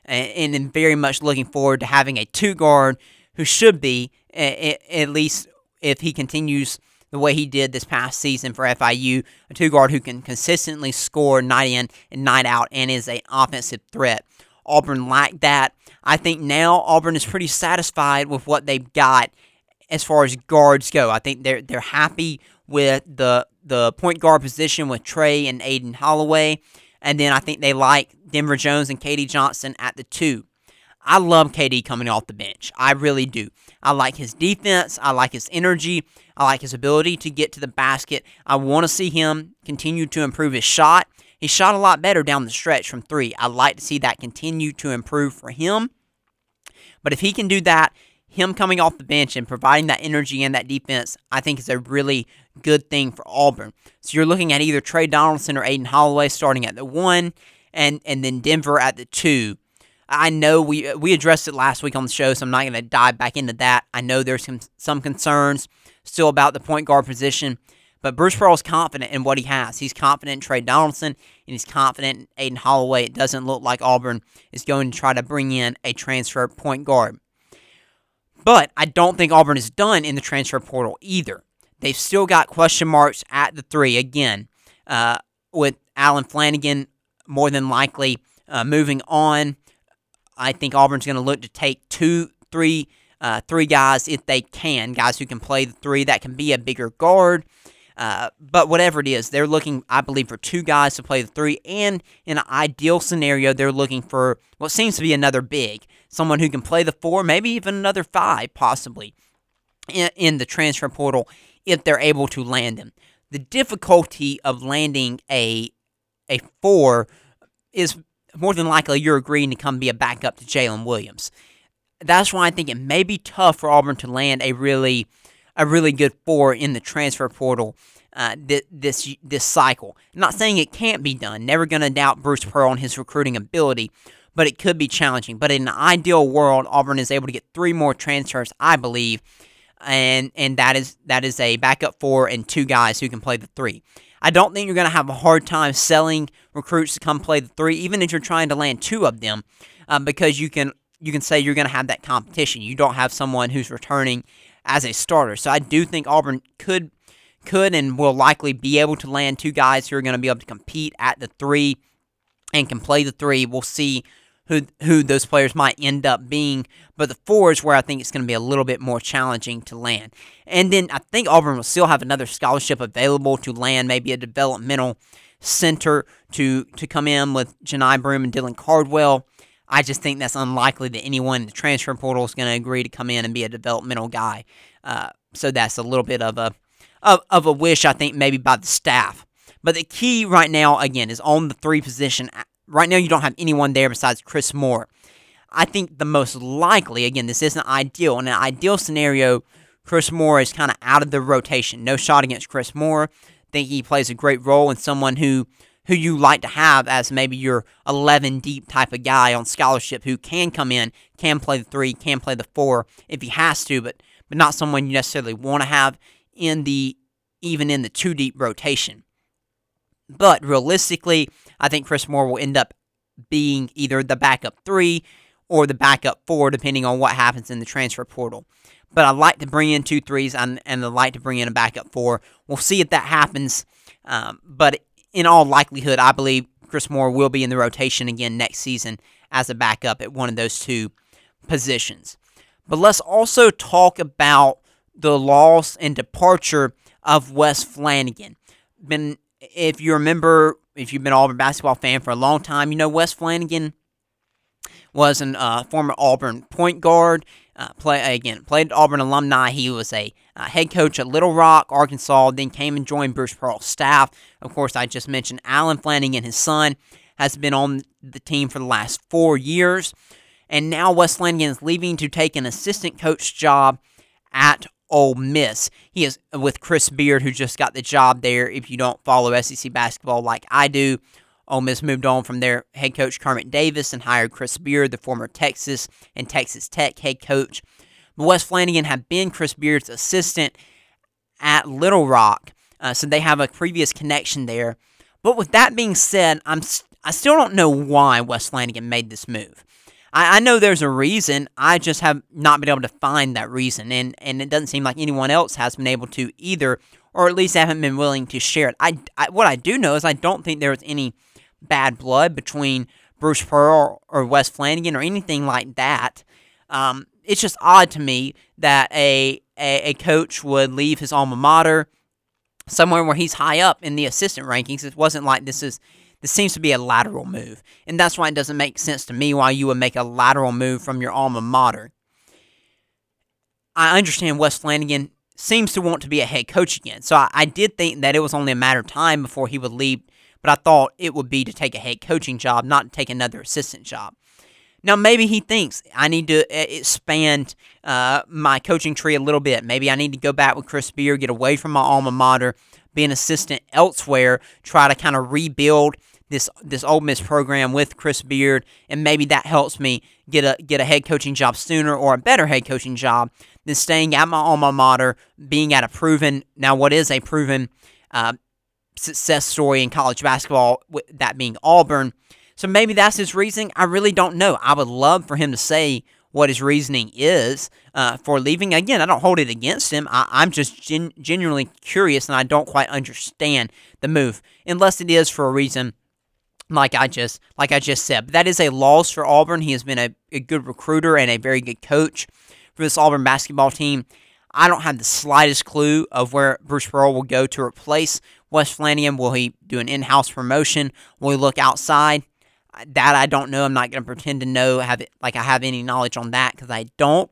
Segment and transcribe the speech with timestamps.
[0.05, 2.97] and, and very much looking forward to having a two guard
[3.35, 5.47] who should be at least
[5.81, 6.79] if he continues
[7.11, 10.91] the way he did this past season for FIU, a two guard who can consistently
[10.91, 14.25] score night in and night out and is an offensive threat.
[14.65, 15.75] Auburn lacked that.
[16.03, 19.29] I think now Auburn is pretty satisfied with what they've got
[19.91, 21.11] as far as guards go.
[21.11, 25.93] I think they're they're happy with the the point guard position with Tre and Aden
[25.93, 26.61] Holloway,
[27.01, 30.45] and then I think they like Denver Jones and KD Johnson at the two.
[31.05, 32.71] I love KD coming off the bench.
[32.75, 33.49] I really do.
[33.81, 34.97] I like his defense.
[35.01, 36.03] I like his energy.
[36.35, 38.23] I like his ability to get to the basket.
[38.45, 41.07] I want to see him continue to improve his shot.
[41.37, 43.35] He shot a lot better down the stretch from three.
[43.37, 45.91] I like to see that continue to improve for him.
[47.03, 47.93] But if he can do that,
[48.27, 51.69] him coming off the bench and providing that energy and that defense, I think is
[51.69, 52.25] a really
[52.61, 53.73] good thing for Auburn.
[54.01, 57.33] So you're looking at either Tre Donaldson or Aden Holloway starting at the one,
[57.73, 59.57] and and then Denver at the two.
[60.07, 62.73] I know we we addressed it last week on the show, so I'm not going
[62.73, 63.85] to dive back into that.
[63.93, 65.67] I know there's some some concerns
[66.03, 67.57] still about the point guard position,
[68.01, 69.79] but Bruce Pearl is confident in what he has.
[69.79, 73.05] He's confident in Tre Donaldson, and he's confident in Aden Holloway.
[73.05, 74.21] It doesn't look like Auburn
[74.51, 77.17] is going to try to bring in a transfer point guard.
[78.43, 81.43] But I don't think Auburn is done in the transfer portal either.
[81.79, 84.49] They've still got question marks at the three again,
[84.85, 85.17] uh,
[85.53, 86.87] with Allen Flanigan
[87.27, 88.17] more than likely
[88.47, 89.55] uh, moving on.
[90.37, 92.87] I think Auburn's going to look to take two, three,
[93.21, 96.53] uh, three guys if they can, guys who can play the three that can be
[96.53, 97.45] a bigger guard.
[97.95, 101.27] Uh, but whatever it is, they're looking, I believe, for two guys to play the
[101.27, 101.59] three.
[101.63, 106.39] And in an ideal scenario, they're looking for what seems to be another big, someone
[106.39, 109.13] who can play the four, maybe even another five, possibly,
[109.87, 111.27] in, in the transfer portal
[111.65, 112.93] if they're able to land them.
[113.29, 115.69] The difficulty of landing a
[116.29, 117.07] a four
[117.71, 117.97] is
[118.35, 121.31] more than likely you're agreeing to come be a backup to Jaylin Williams.
[121.99, 125.07] That's why I think it may be tough for Auburn to land a really
[125.55, 127.75] a really good four in the transfer portal
[128.15, 129.97] uh, th- this this cycle.
[130.13, 131.45] I'm not saying it can't be done.
[131.45, 133.91] Never going to doubt Bruce Pearl and his recruiting ability,
[134.35, 135.37] but it could be challenging.
[135.37, 139.21] But in an ideal world, Auburn is able to get three more transfers, I believe,
[139.81, 143.37] and and that is that is a backup four and two guys who can play
[143.37, 143.83] the three.
[144.23, 147.41] I don't think you're going to have a hard time selling recruits to come play
[147.41, 149.43] the three, even if you're trying to land two of them,
[149.89, 150.71] um, because you can
[151.01, 152.61] you can say you're going to have that competition.
[152.61, 154.23] You don't have someone who's returning
[154.63, 155.35] as a starter.
[155.35, 156.89] So I do think Auburn could
[157.45, 160.29] could and will likely be able to land two guys who are going to be
[160.29, 161.75] able to compete at the three
[162.53, 163.45] and can play the three.
[163.45, 164.05] We'll see
[164.47, 166.65] who who those players might end up being.
[166.97, 168.99] But the four is where I think it's going to be a little bit more
[168.99, 170.13] challenging to land.
[170.45, 174.17] And then I think Auburn will still have another scholarship available to land, maybe a
[174.17, 174.97] developmental
[175.39, 179.25] center to to come in with Johni Broome and Dylan Cardwell.
[179.67, 182.83] I just think that's unlikely that anyone in the transfer portal is going to agree
[182.83, 184.45] to come in and be a developmental guy.
[184.83, 186.53] Uh, so that's a little bit of a
[187.01, 189.25] of, of a wish, I think, maybe by the staff.
[189.63, 192.29] But the key right now, again, is on the three position
[192.67, 194.87] Right now, you don't have anyone there besides Chris Moore.
[195.51, 198.17] I think the most likely, again, this isn't ideal.
[198.19, 199.43] In an ideal scenario,
[199.85, 201.83] Chris Moore is kind of out of the rotation.
[201.83, 203.09] No shot against Chris Moore.
[203.51, 205.47] think he plays a great role and someone who
[205.87, 210.05] who you like to have as maybe your 11 deep type of guy on scholarship
[210.05, 213.65] who can come in, can play the three, can play the four if he has
[213.65, 215.97] to, but but not someone you necessarily want to have
[216.33, 216.97] in the
[217.41, 219.03] even in the two deep rotation.
[220.17, 222.73] But realistically, I think Chris Moore will end up
[223.29, 225.03] being either the backup three
[225.47, 228.45] or the backup four, depending on what happens in the transfer portal.
[228.91, 231.47] But I like to bring in two threes and, and I like to bring in
[231.47, 232.21] a backup four.
[232.47, 233.65] We'll see if that happens.
[234.05, 234.79] Um, but
[235.13, 238.99] in all likelihood, I believe Chris Moore will be in the rotation again next season
[239.31, 240.91] as a backup at one of those two
[241.47, 242.17] positions.
[242.67, 244.59] But let's also talk about
[244.95, 248.35] the loss and departure of Wes Flanigan.
[248.85, 249.17] Been
[249.55, 252.89] if you remember, if you've been Auburn basketball fan for a long time, you know
[252.89, 253.73] Wes Flanigan
[254.93, 257.25] was a uh, former Auburn point guard.
[257.55, 259.51] Uh, play again, played Auburn alumni.
[259.51, 262.31] He was a uh, head coach at Little Rock, Arkansas.
[262.31, 264.09] Then came and joined Bruce Pearl's staff.
[264.41, 266.75] Of course, I just mentioned Allen Flanigan, his son,
[267.17, 269.93] has been on the team for the last four years,
[270.49, 273.77] and now Wes Flanigan is leaving to take an assistant coach job
[274.31, 275.71] at Ole Miss.
[275.91, 278.47] He is with Chris Beard, who just got the job there.
[278.47, 280.99] If you don't follow SEC basketball like I do,
[281.47, 284.97] Ole Miss moved on from their head coach Kermit Davis and hired Chris Beard, the
[284.97, 287.63] former Texas and Texas Tech head coach.
[288.15, 290.55] But Wes Flanigan had been Chris Beard's assistant
[291.41, 294.77] at Little Rock, uh, so they have a previous connection there.
[295.23, 296.61] But with that being said, I'm
[297.03, 299.65] I still don't know why Wes Flanigan made this move.
[300.13, 301.49] I, I know there's a reason.
[301.57, 304.83] I just have not been able to find that reason, and and it doesn't seem
[304.83, 306.79] like anyone else has been able to either,
[307.13, 308.75] or at least haven't been willing to share it.
[308.79, 311.13] I, I what I do know is I don't think there was any
[311.61, 312.87] bad blood between
[313.19, 316.23] Bruce Pearl or Wes Flanigan or anything like that.
[316.69, 321.35] Um, it's just odd to me that a, a, a coach would leave his alma
[321.35, 321.87] mater
[322.67, 324.83] somewhere where he's high up in the assistant rankings.
[324.83, 325.79] It wasn't like this is
[326.23, 329.13] this seems to be a lateral move, and that's why it doesn't make sense to
[329.13, 331.91] me why you would make a lateral move from your alma mater.
[333.75, 337.29] I understand Wes Flanigan seems to want to be a head coach again, so I,
[337.33, 340.01] I did think that it was only a matter of time before he would leave.
[340.41, 343.09] But I thought it would be to take a head coaching job, not to take
[343.09, 344.13] another assistant job.
[344.81, 349.39] Now, maybe he thinks I need to uh, expand uh, my coaching tree a little
[349.39, 349.63] bit.
[349.63, 352.55] Maybe I need to go back with Chris Beard, get away from my alma mater,
[352.93, 355.95] be an assistant elsewhere, try to kind of rebuild
[356.29, 360.61] this this Ole Miss program with Chris Beard, and maybe that helps me get a
[360.63, 363.29] get a head coaching job sooner or a better head coaching job
[363.65, 365.15] than staying at my alma mater,
[365.47, 367.69] being at a proven now what is a proven
[368.11, 368.33] uh,
[368.95, 370.81] success story in college basketball,
[371.13, 372.13] that being Auburn
[372.55, 373.71] so maybe that's his reasoning.
[373.75, 374.57] I really don't know.
[374.61, 378.73] I would love for him to say what his reasoning is uh, for leaving.
[378.73, 380.07] Again, I don't hold it against him.
[380.09, 383.71] I, am just gen- genuinely curious and I don't quite understand
[384.01, 385.93] the move, unless it is for a reason
[386.69, 388.29] like I just like I just said.
[388.29, 389.61] That is a loss for Auburn.
[389.61, 392.27] He has been a, a good recruiter and a very good coach
[392.73, 394.05] for this Auburn basketball team.
[394.51, 398.75] I don't have the slightest clue of where Bruce Pearl will go to replace Wes
[398.75, 399.17] Flanigan.
[399.17, 400.91] Will he do an in-house promotion?
[401.19, 402.23] Will he look outside?
[402.87, 403.65] that I don't know.
[403.65, 406.31] I'm not going to pretend to know have it like I have any knowledge on
[406.31, 407.29] that because I don't.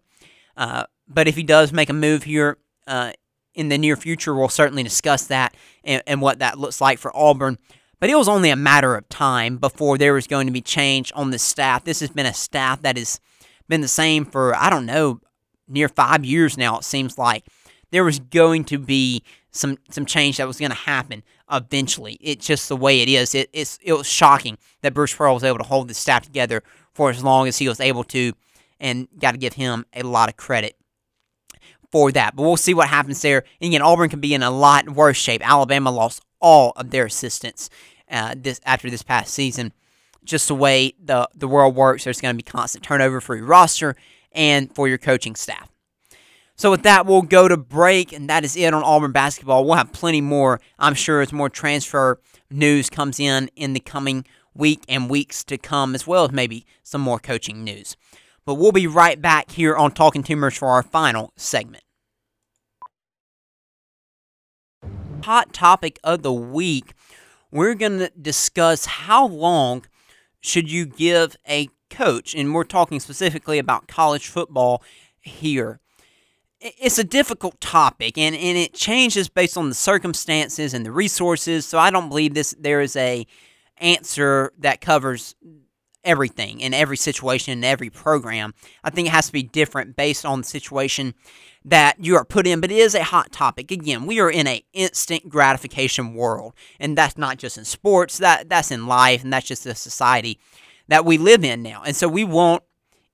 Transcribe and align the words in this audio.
Uh, 0.55 0.85
but 1.07 1.27
if 1.27 1.35
he 1.35 1.43
does 1.43 1.73
make 1.73 1.89
a 1.89 1.93
move 1.93 2.23
here 2.23 2.57
uh, 2.87 3.11
in 3.53 3.69
the 3.69 3.77
near 3.77 3.95
future, 3.95 4.35
we'll 4.35 4.49
certainly 4.49 4.83
discuss 4.83 5.27
that 5.27 5.55
and, 5.83 6.03
and, 6.05 6.21
what 6.21 6.39
that 6.39 6.59
looks 6.59 6.79
like 6.79 6.99
for 6.99 7.15
Auburn. 7.15 7.57
But 8.01 8.09
it 8.09 8.15
was 8.15 8.27
only 8.27 8.49
a 8.49 8.55
matter 8.55 8.95
of 8.95 9.07
time 9.09 9.57
before 9.57 9.99
there 9.99 10.13
was 10.13 10.25
going 10.25 10.47
to 10.47 10.51
be 10.51 10.59
change 10.59 11.13
on 11.15 11.29
the 11.29 11.37
staff. 11.37 11.83
This 11.83 11.99
has 11.99 12.09
been 12.09 12.25
a 12.25 12.33
staff 12.33 12.81
that 12.81 12.97
has 12.97 13.21
been 13.69 13.81
the 13.81 13.87
same 13.87 14.25
for 14.25 14.55
I 14.55 14.71
don't 14.71 14.87
know 14.87 15.21
near 15.67 15.87
five 15.87 16.25
years 16.25 16.57
now. 16.57 16.79
It 16.79 16.83
seems 16.83 17.19
like 17.19 17.45
there 17.91 18.03
was 18.03 18.17
going 18.17 18.65
to 18.65 18.79
be 18.79 19.23
some 19.51 19.77
some 19.91 20.07
change 20.07 20.37
that 20.37 20.47
was 20.47 20.57
going 20.57 20.71
to 20.71 20.77
happen 20.77 21.21
eventually. 21.51 22.17
It's 22.21 22.45
just 22.45 22.69
the 22.69 22.75
way 22.75 23.01
it 23.01 23.07
is. 23.07 23.35
It, 23.35 23.51
it's 23.53 23.77
it 23.83 23.93
was 23.93 24.07
shocking 24.07 24.57
that 24.81 24.95
Bruce 24.95 25.13
Pearl 25.13 25.35
was 25.35 25.43
able 25.43 25.59
to 25.59 25.63
hold 25.63 25.87
the 25.87 25.93
staff 25.93 26.23
together 26.23 26.63
for 26.95 27.11
as 27.11 27.23
long 27.23 27.47
as 27.47 27.59
he 27.59 27.69
was 27.69 27.79
able 27.79 28.03
to, 28.05 28.33
and 28.79 29.07
got 29.19 29.33
to 29.33 29.37
give 29.37 29.53
him 29.53 29.85
a 29.93 30.01
lot 30.01 30.27
of 30.27 30.37
credit 30.37 30.75
for 31.91 32.11
that. 32.13 32.35
But 32.35 32.41
we'll 32.41 32.57
see 32.57 32.73
what 32.73 32.87
happens 32.87 33.21
there. 33.21 33.43
And 33.61 33.67
again, 33.67 33.83
Auburn 33.83 34.09
can 34.09 34.21
be 34.21 34.33
in 34.33 34.41
a 34.41 34.49
lot 34.49 34.89
worse 34.89 35.17
shape. 35.17 35.47
Alabama 35.47 35.91
lost 35.91 36.23
all 36.41 36.73
of 36.75 36.89
their 36.89 37.05
assistants 37.05 37.69
uh, 38.11 38.35
this 38.37 38.59
after 38.65 38.89
this 38.89 39.01
past 39.03 39.33
season. 39.33 39.73
Just 40.23 40.47
the 40.47 40.55
way 40.55 40.93
the 41.03 41.27
the 41.33 41.47
world 41.47 41.75
works, 41.75 42.03
there's 42.03 42.21
going 42.21 42.33
to 42.33 42.37
be 42.37 42.43
constant 42.43 42.83
turnover 42.83 43.19
for 43.21 43.35
your 43.35 43.45
roster 43.45 43.95
and 44.31 44.73
for 44.75 44.87
your 44.87 44.99
coaching 44.99 45.35
staff. 45.35 45.67
So 46.55 46.69
with 46.69 46.83
that, 46.83 47.07
we'll 47.07 47.23
go 47.23 47.47
to 47.47 47.57
break, 47.57 48.13
and 48.13 48.29
that 48.29 48.43
is 48.43 48.55
it 48.55 48.71
on 48.71 48.83
Auburn 48.83 49.11
basketball. 49.11 49.65
We'll 49.65 49.77
have 49.77 49.91
plenty 49.91 50.21
more, 50.21 50.61
I'm 50.77 50.93
sure, 50.93 51.21
as 51.21 51.33
more 51.33 51.49
transfer 51.49 52.19
news 52.51 52.87
comes 52.87 53.19
in 53.19 53.49
in 53.55 53.73
the 53.73 53.79
coming 53.79 54.25
week 54.53 54.83
and 54.87 55.09
weeks 55.09 55.43
to 55.45 55.57
come, 55.57 55.95
as 55.95 56.05
well 56.05 56.25
as 56.25 56.31
maybe 56.31 56.67
some 56.83 57.01
more 57.01 57.17
coaching 57.17 57.63
news. 57.63 57.95
But 58.45 58.55
we'll 58.55 58.71
be 58.71 58.85
right 58.85 59.19
back 59.19 59.51
here 59.51 59.75
on 59.75 59.91
Talking 59.91 60.21
Toomers 60.21 60.57
for 60.57 60.67
our 60.67 60.83
final 60.83 61.31
segment. 61.35 61.83
Hot 65.23 65.53
topic 65.53 65.99
of 66.03 66.21
the 66.21 66.33
week. 66.33 66.93
We're 67.51 67.75
going 67.75 67.99
to 67.99 68.11
discuss 68.19 68.85
how 68.85 69.27
long 69.27 69.85
should 70.39 70.71
you 70.71 70.85
give 70.85 71.35
a 71.47 71.69
coach, 71.89 72.33
and 72.33 72.53
we're 72.53 72.63
talking 72.63 72.99
specifically 72.99 73.59
about 73.59 73.87
college 73.87 74.27
football 74.27 74.81
here. 75.19 75.79
It's 76.59 76.99
a 76.99 77.03
difficult 77.03 77.59
topic 77.59 78.17
and, 78.17 78.35
and 78.35 78.57
it 78.57 78.73
changes 78.73 79.29
based 79.29 79.57
on 79.57 79.69
the 79.69 79.75
circumstances 79.75 80.75
and 80.75 80.85
the 80.85 80.91
resources 80.91 81.65
so 81.65 81.79
i 81.79 81.89
don't 81.89 82.07
believe 82.07 82.35
this 82.35 82.53
there 82.59 82.81
is 82.81 82.95
a 82.95 83.25
answer 83.77 84.53
that 84.59 84.79
covers 84.79 85.35
everything 86.03 86.59
in 86.59 86.73
every 86.73 86.97
situation 86.97 87.57
in 87.57 87.63
every 87.63 87.89
program. 87.89 88.53
I 88.83 88.89
think 88.89 89.07
it 89.07 89.11
has 89.11 89.27
to 89.27 89.33
be 89.33 89.43
different 89.43 89.95
based 89.95 90.25
on 90.25 90.41
the 90.41 90.47
situation 90.47 91.13
that 91.63 92.03
you 92.03 92.15
are 92.15 92.25
put 92.25 92.47
in 92.47 92.59
but 92.59 92.71
it 92.71 92.77
is 92.77 92.95
a 92.95 93.03
hot 93.03 93.31
topic 93.31 93.71
again 93.71 94.05
we 94.05 94.19
are 94.19 94.31
in 94.31 94.47
a 94.47 94.63
instant 94.73 95.29
gratification 95.29 96.13
world 96.13 96.53
and 96.79 96.97
that's 96.97 97.17
not 97.17 97.37
just 97.37 97.57
in 97.57 97.65
sports 97.65 98.17
that 98.17 98.49
that's 98.49 98.71
in 98.71 98.87
life 98.87 99.23
and 99.23 99.31
that's 99.31 99.47
just 99.47 99.63
the 99.63 99.75
society 99.75 100.39
that 100.87 101.05
we 101.05 101.17
live 101.17 101.43
in 101.43 101.61
now 101.61 101.81
and 101.85 101.95
so 101.95 102.07
we 102.07 102.23
want 102.23 102.63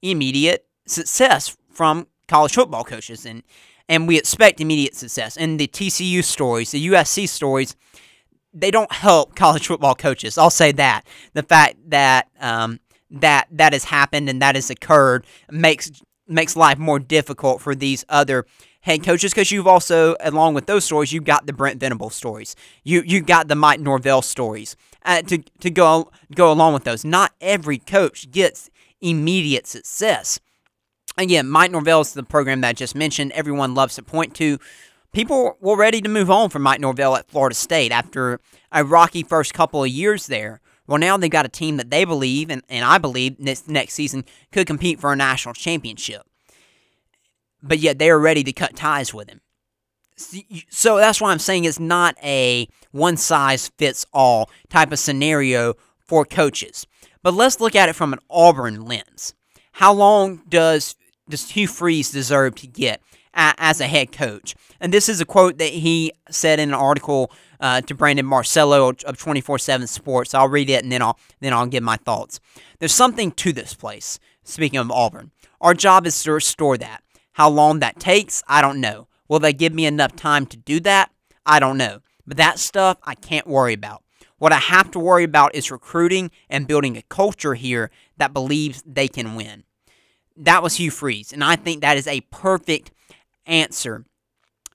immediate 0.02 0.66
success 0.86 1.56
from 1.70 2.08
college 2.28 2.54
football 2.54 2.84
coaches, 2.84 3.26
and 3.26 3.44
and 3.90 4.08
we 4.08 4.18
expect 4.18 4.60
immediate 4.60 4.96
success. 4.96 5.38
And 5.38 5.60
the 5.60 5.68
TCU 5.68 6.24
stories, 6.24 6.72
the 6.72 6.88
USC 6.88 7.30
stories, 7.30 7.76
they 8.54 8.72
don't 8.72 8.92
help 8.92 9.36
college 9.36 9.68
football 9.68 9.96
coaches. 9.96 10.38
I'll 10.38 10.50
say 10.50 10.72
that 10.74 11.06
the 11.34 11.44
fact 11.44 11.76
that 11.90 12.30
um, 12.40 12.80
that 13.10 13.48
that 13.52 13.74
has 13.74 13.86
happened 13.86 14.30
and 14.30 14.42
that 14.42 14.56
has 14.56 14.70
occurred 14.70 15.26
makes 15.50 15.92
makes 16.28 16.56
life 16.56 16.78
more 16.78 17.00
difficult 17.00 17.62
for 17.62 17.76
these 17.76 18.06
other 18.10 18.46
head 18.82 19.04
coaches 19.04 19.34
because 19.34 19.52
you've 19.52 19.68
also, 19.68 20.16
along 20.22 20.54
with 20.54 20.66
those 20.66 20.86
stories, 20.86 21.12
you've 21.12 21.26
got 21.26 21.46
the 21.46 21.54
Brent 21.54 21.80
Venable 21.80 22.10
stories. 22.10 22.56
You 22.84 23.04
you 23.06 23.22
got 23.22 23.48
the 23.48 23.56
Mike 23.56 23.80
Norvell 23.80 24.22
stories 24.22 24.76
uh, 25.04 25.22
to 25.24 25.40
to 25.60 25.70
go 25.70 26.12
go 26.34 26.52
along 26.52 26.74
with 26.74 26.84
those. 26.86 27.06
Not 27.06 27.34
every 27.42 27.78
coach 27.78 28.32
gets 28.32 28.70
immediate 29.02 29.68
success. 29.68 30.40
Again, 31.18 31.50
Mike 31.50 31.72
Norvell 31.72 32.02
is 32.02 32.14
the 32.14 32.24
program 32.24 32.62
that 32.62 32.70
I 32.70 32.74
just 32.74 32.96
mentioned. 32.96 33.32
Everyone 33.34 33.74
loves 33.74 33.96
to 33.96 34.04
point 34.04 34.36
to. 34.36 34.60
People 35.14 35.58
were 35.62 35.78
ready 35.78 36.02
to 36.02 36.10
move 36.10 36.30
on 36.30 36.50
from 36.50 36.62
Mike 36.62 36.80
Norvell 36.80 37.16
at 37.16 37.30
Florida 37.30 37.56
State 37.56 37.92
after 37.92 38.40
a 38.72 38.84
rocky 38.84 39.24
first 39.24 39.54
couple 39.54 39.84
of 39.84 39.90
years 39.90 40.28
there. 40.28 40.62
Well, 40.88 40.98
now 40.98 41.18
they've 41.18 41.30
got 41.30 41.46
a 41.46 41.50
team 41.50 41.78
that 41.78 41.92
they 41.92 42.06
believe, 42.06 42.50
and, 42.50 42.64
and 42.70 42.86
I 42.86 42.98
believe 42.98 43.36
this 43.38 43.68
next 43.68 43.94
season 43.94 44.24
could 44.52 44.68
compete 44.68 45.00
for 45.00 45.12
a 45.12 45.16
national 45.16 45.54
championship. 45.54 46.22
But 47.62 47.80
yet 47.80 48.00
they 48.00 48.10
are 48.10 48.20
ready 48.20 48.44
to 48.44 48.54
cut 48.54 48.76
ties 48.76 49.14
with 49.14 49.30
him. 49.30 49.42
So 50.70 50.98
that's 50.98 51.22
why 51.22 51.32
I'm 51.32 51.40
saying 51.40 51.66
it's 51.66 51.80
not 51.80 52.16
a 52.24 52.68
one 52.92 53.18
size 53.18 53.68
fits 53.78 54.06
all 54.14 54.50
type 54.70 54.92
of 54.92 54.98
scenario 54.98 55.76
for 56.00 56.26
coaches. 56.26 56.88
But 57.22 57.36
let's 57.36 57.60
look 57.60 57.76
at 57.76 57.90
it 57.90 57.94
from 57.94 58.14
an 58.14 58.20
Auburn 58.30 58.86
lens. 58.86 59.36
How 59.74 59.94
long 59.94 60.42
does 60.50 60.96
does 61.30 61.52
Hugh 61.52 61.68
Freeze 61.68 62.10
deserve 62.10 62.56
to 62.56 62.68
get 62.68 63.02
as 63.34 63.82
a 63.82 63.88
head 63.88 64.12
coach? 64.12 64.56
And 64.80 64.94
this 64.94 65.10
is 65.10 65.22
a 65.22 65.26
quote 65.26 65.58
that 65.58 65.70
he 65.70 66.12
said 66.30 66.60
in 66.60 66.70
an 66.70 66.76
article 66.76 67.32
uh, 67.60 67.82
to 67.82 67.96
Brandon 67.96 68.26
Marcello 68.26 68.90
of 68.90 69.18
24/7 69.18 69.88
Sports. 69.88 70.34
I'll 70.34 70.48
read 70.48 70.70
it 70.70 70.84
and 70.84 70.92
then 70.92 71.02
I'll 71.02 71.20
then 71.40 71.54
I'll 71.54 71.68
give 71.68 71.84
my 71.84 71.98
thoughts. 71.98 72.40
There's 72.80 72.94
something 72.94 73.32
to 73.32 73.54
this 73.54 73.74
place. 73.74 74.20
Speaking 74.44 74.80
of 74.80 74.92
Auburn, 74.92 75.32
our 75.60 75.74
job 75.74 76.06
is 76.08 76.22
to 76.24 76.32
restore 76.32 76.78
that. 76.78 77.04
How 77.34 77.50
long 77.50 77.80
that 77.80 78.00
takes, 78.00 78.42
I 78.48 78.62
don't 78.62 78.82
know. 78.82 79.08
Will 79.28 79.40
they 79.40 79.54
give 79.54 79.74
me 79.74 79.86
enough 79.86 80.16
time 80.16 80.46
to 80.48 80.58
do 80.58 80.80
that? 80.82 81.12
I 81.46 81.60
don't 81.60 81.78
know. 81.78 82.00
But 82.26 82.38
that 82.38 82.60
stuff 82.60 82.98
I 83.04 83.16
can't 83.16 83.48
worry 83.48 83.74
about. 83.74 84.04
What 84.40 84.54
I 84.54 84.58
have 84.58 84.92
to 84.92 85.00
worry 85.00 85.24
about 85.24 85.56
is 85.56 85.72
recruiting 85.72 86.32
and 86.50 86.68
building 86.68 86.96
a 86.96 87.02
culture 87.04 87.56
here 87.56 87.90
that 88.18 88.34
believes 88.34 88.84
they 88.86 89.08
can 89.08 89.36
win. 89.36 89.64
That 90.36 90.62
was 90.62 90.76
Hugh 90.76 90.92
Freeze, 90.92 91.34
and 91.34 91.44
I 91.44 91.56
think 91.56 91.82
that 91.82 91.98
is 91.98 92.06
a 92.06 92.22
perfect 92.22 92.92
answer. 93.48 94.06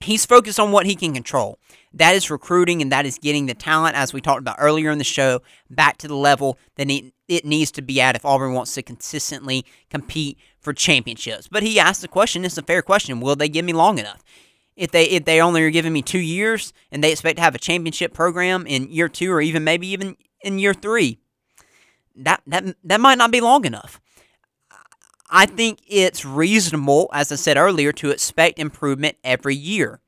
He's 0.01 0.25
focused 0.25 0.59
on 0.59 0.71
what 0.71 0.85
he 0.85 0.95
can 0.95 1.13
control. 1.13 1.57
That 1.93 2.15
is 2.15 2.29
recruiting 2.29 2.81
and 2.81 2.91
that 2.91 3.05
is 3.05 3.17
getting 3.17 3.45
the 3.45 3.53
talent, 3.53 3.95
as 3.95 4.11
we 4.11 4.19
talked 4.19 4.39
about 4.39 4.57
earlier 4.59 4.91
in 4.91 4.97
the 4.97 5.03
show, 5.03 5.41
back 5.69 5.97
to 5.99 6.07
the 6.07 6.15
level 6.15 6.57
that 6.75 6.89
it 6.89 7.45
needs 7.45 7.71
to 7.71 7.81
be 7.81 8.01
at 8.01 8.15
if 8.15 8.25
Auburn 8.25 8.53
wants 8.53 8.73
to 8.73 8.81
consistently 8.81 9.65
compete 9.89 10.37
for 10.59 10.73
championships. 10.73 11.47
But 11.47 11.63
he 11.63 11.79
asked 11.79 12.01
the 12.01 12.07
question, 12.07 12.43
it's 12.43 12.57
a 12.57 12.63
fair 12.63 12.81
question, 12.81 13.21
will 13.21 13.37
they 13.37 13.47
give 13.47 13.63
me 13.63 13.73
long 13.73 13.97
enough? 13.97 14.23
if 14.75 14.91
they 14.91 15.05
if 15.05 15.25
they 15.25 15.41
only 15.41 15.61
are 15.63 15.69
giving 15.69 15.93
me 15.93 16.01
two 16.01 16.19
years 16.19 16.73
and 16.91 17.03
they 17.03 17.11
expect 17.11 17.37
to 17.37 17.43
have 17.43 17.55
a 17.55 17.59
championship 17.59 18.13
program 18.13 18.65
in 18.65 18.89
year 18.89 19.09
two 19.09 19.31
or 19.31 19.41
even 19.41 19.63
maybe 19.63 19.87
even 19.87 20.17
in 20.41 20.59
year 20.59 20.73
three, 20.73 21.19
that 22.15 22.41
that 22.47 22.75
that 22.83 22.99
might 22.99 23.17
not 23.17 23.31
be 23.31 23.41
long 23.41 23.65
enough. 23.65 23.99
I 25.35 25.47
think 25.47 25.79
it's 25.87 26.23
reasonable, 26.23 27.09
as 27.11 27.31
I 27.31 27.35
said 27.35 27.57
earlier, 27.57 27.91
to 27.93 28.11
expect 28.11 28.59
improvement 28.59 29.17
every 29.23 29.55
year. 29.55 29.99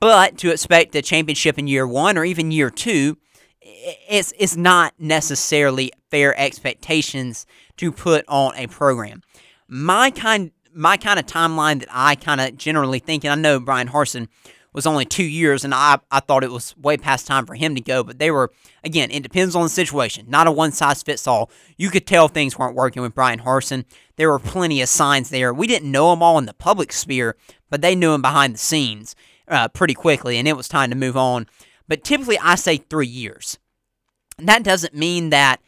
But 0.00 0.38
to 0.38 0.50
expect 0.50 0.94
a 0.94 1.02
championship 1.02 1.58
in 1.58 1.66
year 1.66 1.86
one 1.86 2.16
or 2.16 2.24
even 2.24 2.50
year 2.50 2.70
two, 2.70 3.18
it's, 3.60 4.32
it's 4.38 4.56
not 4.56 4.94
necessarily 4.98 5.92
fair 6.10 6.34
expectations 6.40 7.44
to 7.76 7.92
put 7.92 8.24
on 8.28 8.56
a 8.56 8.66
program. 8.66 9.22
My 9.68 10.10
kind 10.10 10.52
my 10.72 10.96
kind 10.96 11.18
of 11.18 11.26
timeline 11.26 11.80
that 11.80 11.88
I 11.90 12.14
kind 12.14 12.40
of 12.40 12.56
generally 12.56 13.00
think, 13.00 13.24
and 13.24 13.32
I 13.32 13.34
know 13.34 13.58
Bryan 13.60 13.88
Harsin 13.88 14.28
was 14.72 14.86
only 14.86 15.04
two 15.04 15.24
years, 15.24 15.64
and 15.64 15.74
I, 15.74 15.98
I 16.10 16.20
thought 16.20 16.44
it 16.44 16.50
was 16.50 16.76
way 16.76 16.96
past 16.96 17.26
time 17.26 17.46
for 17.46 17.54
him 17.54 17.74
to 17.74 17.80
go. 17.80 18.04
But 18.04 18.18
they 18.18 18.30
were, 18.30 18.52
again, 18.84 19.10
it 19.10 19.22
depends 19.22 19.54
on 19.54 19.64
the 19.64 19.68
situation, 19.68 20.26
not 20.28 20.46
a 20.46 20.52
one 20.52 20.72
size 20.72 21.02
fits 21.02 21.26
all. 21.26 21.50
You 21.76 21.90
could 21.90 22.06
tell 22.06 22.28
things 22.28 22.58
weren't 22.58 22.76
working 22.76 23.02
with 23.02 23.14
Bryan 23.14 23.40
Harsin. 23.40 23.84
There 24.16 24.30
were 24.30 24.38
plenty 24.38 24.80
of 24.82 24.88
signs 24.88 25.30
there. 25.30 25.52
We 25.52 25.66
didn't 25.66 25.90
know 25.90 26.10
them 26.10 26.22
all 26.22 26.38
in 26.38 26.46
the 26.46 26.54
public 26.54 26.92
sphere, 26.92 27.36
but 27.68 27.80
they 27.80 27.94
knew 27.94 28.12
him 28.12 28.22
behind 28.22 28.54
the 28.54 28.58
scenes 28.58 29.16
uh, 29.48 29.68
pretty 29.68 29.94
quickly, 29.94 30.38
and 30.38 30.46
it 30.46 30.56
was 30.56 30.68
time 30.68 30.90
to 30.90 30.96
move 30.96 31.16
on. 31.16 31.46
But 31.88 32.04
typically, 32.04 32.38
I 32.38 32.54
say 32.54 32.76
three 32.76 33.08
years. 33.08 33.58
that 34.38 34.62
doesn't 34.62 34.94
mean 34.94 35.30
that 35.30 35.60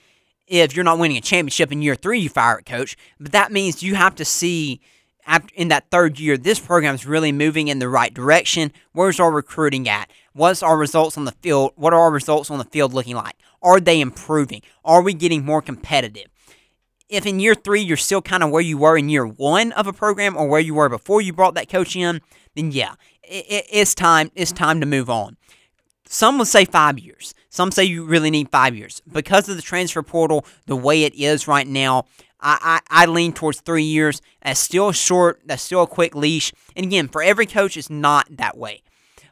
if 0.46 0.76
you're 0.76 0.84
not 0.84 0.98
winning 0.98 1.16
a 1.16 1.20
championship 1.20 1.72
in 1.72 1.82
year 1.82 1.94
three, 1.94 2.20
you 2.20 2.28
fire 2.28 2.59
a 2.59 2.62
coach. 2.62 2.96
But 3.18 3.32
that 3.32 3.53
means 3.53 3.82
you 3.82 3.94
have 3.94 4.14
to 4.16 4.24
see 4.24 4.80
after, 5.26 5.54
in 5.54 5.68
that 5.68 5.90
third 5.90 6.18
year, 6.18 6.36
this 6.36 6.58
program 6.58 6.94
is 6.94 7.06
really 7.06 7.32
moving 7.32 7.68
in 7.68 7.78
the 7.78 7.88
right 7.88 8.12
direction. 8.12 8.72
Where's 8.92 9.20
our 9.20 9.30
recruiting 9.30 9.88
at? 9.88 10.10
What's 10.32 10.62
our 10.62 10.76
results 10.76 11.16
on 11.16 11.24
the 11.24 11.32
field? 11.32 11.72
What 11.76 11.92
are 11.92 12.00
our 12.00 12.10
results 12.10 12.50
on 12.50 12.58
the 12.58 12.64
field 12.64 12.92
looking 12.92 13.16
like? 13.16 13.36
Are 13.62 13.80
they 13.80 14.00
improving? 14.00 14.62
Are 14.84 15.02
we 15.02 15.14
getting 15.14 15.44
more 15.44 15.62
competitive? 15.62 16.26
If 17.08 17.26
in 17.26 17.40
year 17.40 17.54
three 17.54 17.82
you're 17.82 17.96
still 17.96 18.22
kind 18.22 18.42
of 18.42 18.50
where 18.50 18.62
you 18.62 18.78
were 18.78 18.96
in 18.96 19.08
year 19.08 19.26
one 19.26 19.72
of 19.72 19.86
a 19.86 19.92
program 19.92 20.36
or 20.36 20.48
where 20.48 20.60
you 20.60 20.74
were 20.74 20.88
before 20.88 21.20
you 21.20 21.32
brought 21.32 21.54
that 21.54 21.68
coach 21.68 21.94
in, 21.94 22.20
then 22.56 22.72
yeah, 22.72 22.94
it, 23.22 23.44
it, 23.48 23.66
it's 23.70 23.94
time. 23.94 24.30
It's 24.34 24.52
time 24.52 24.80
to 24.80 24.86
move 24.86 25.10
on. 25.10 25.36
Some 26.06 26.38
would 26.38 26.48
say 26.48 26.64
five 26.64 26.98
years. 26.98 27.34
Some 27.48 27.70
say 27.70 27.84
you 27.84 28.04
really 28.04 28.30
need 28.30 28.50
five 28.50 28.74
years. 28.74 29.02
Because 29.10 29.48
of 29.48 29.56
the 29.56 29.62
transfer 29.62 30.02
portal, 30.02 30.44
the 30.66 30.76
way 30.76 31.04
it 31.04 31.14
is 31.14 31.46
right 31.46 31.66
now, 31.66 32.06
I, 32.43 32.80
I, 32.90 33.05
I 33.05 33.07
lean 33.07 33.32
towards 33.32 33.61
three 33.61 33.84
years. 33.84 34.20
That's 34.43 34.61
still 34.61 34.93
short. 34.93 35.40
That's 35.47 35.62
still 35.62 35.82
a 35.82 35.86
quick 35.86 36.14
leash. 36.14 36.53
And 36.76 36.84
again, 36.84 37.09
for 37.09 37.22
every 37.22 37.47
coach, 37.47 37.76
it's 37.76 37.88
not 37.90 38.26
that 38.30 38.59
way. 38.59 38.82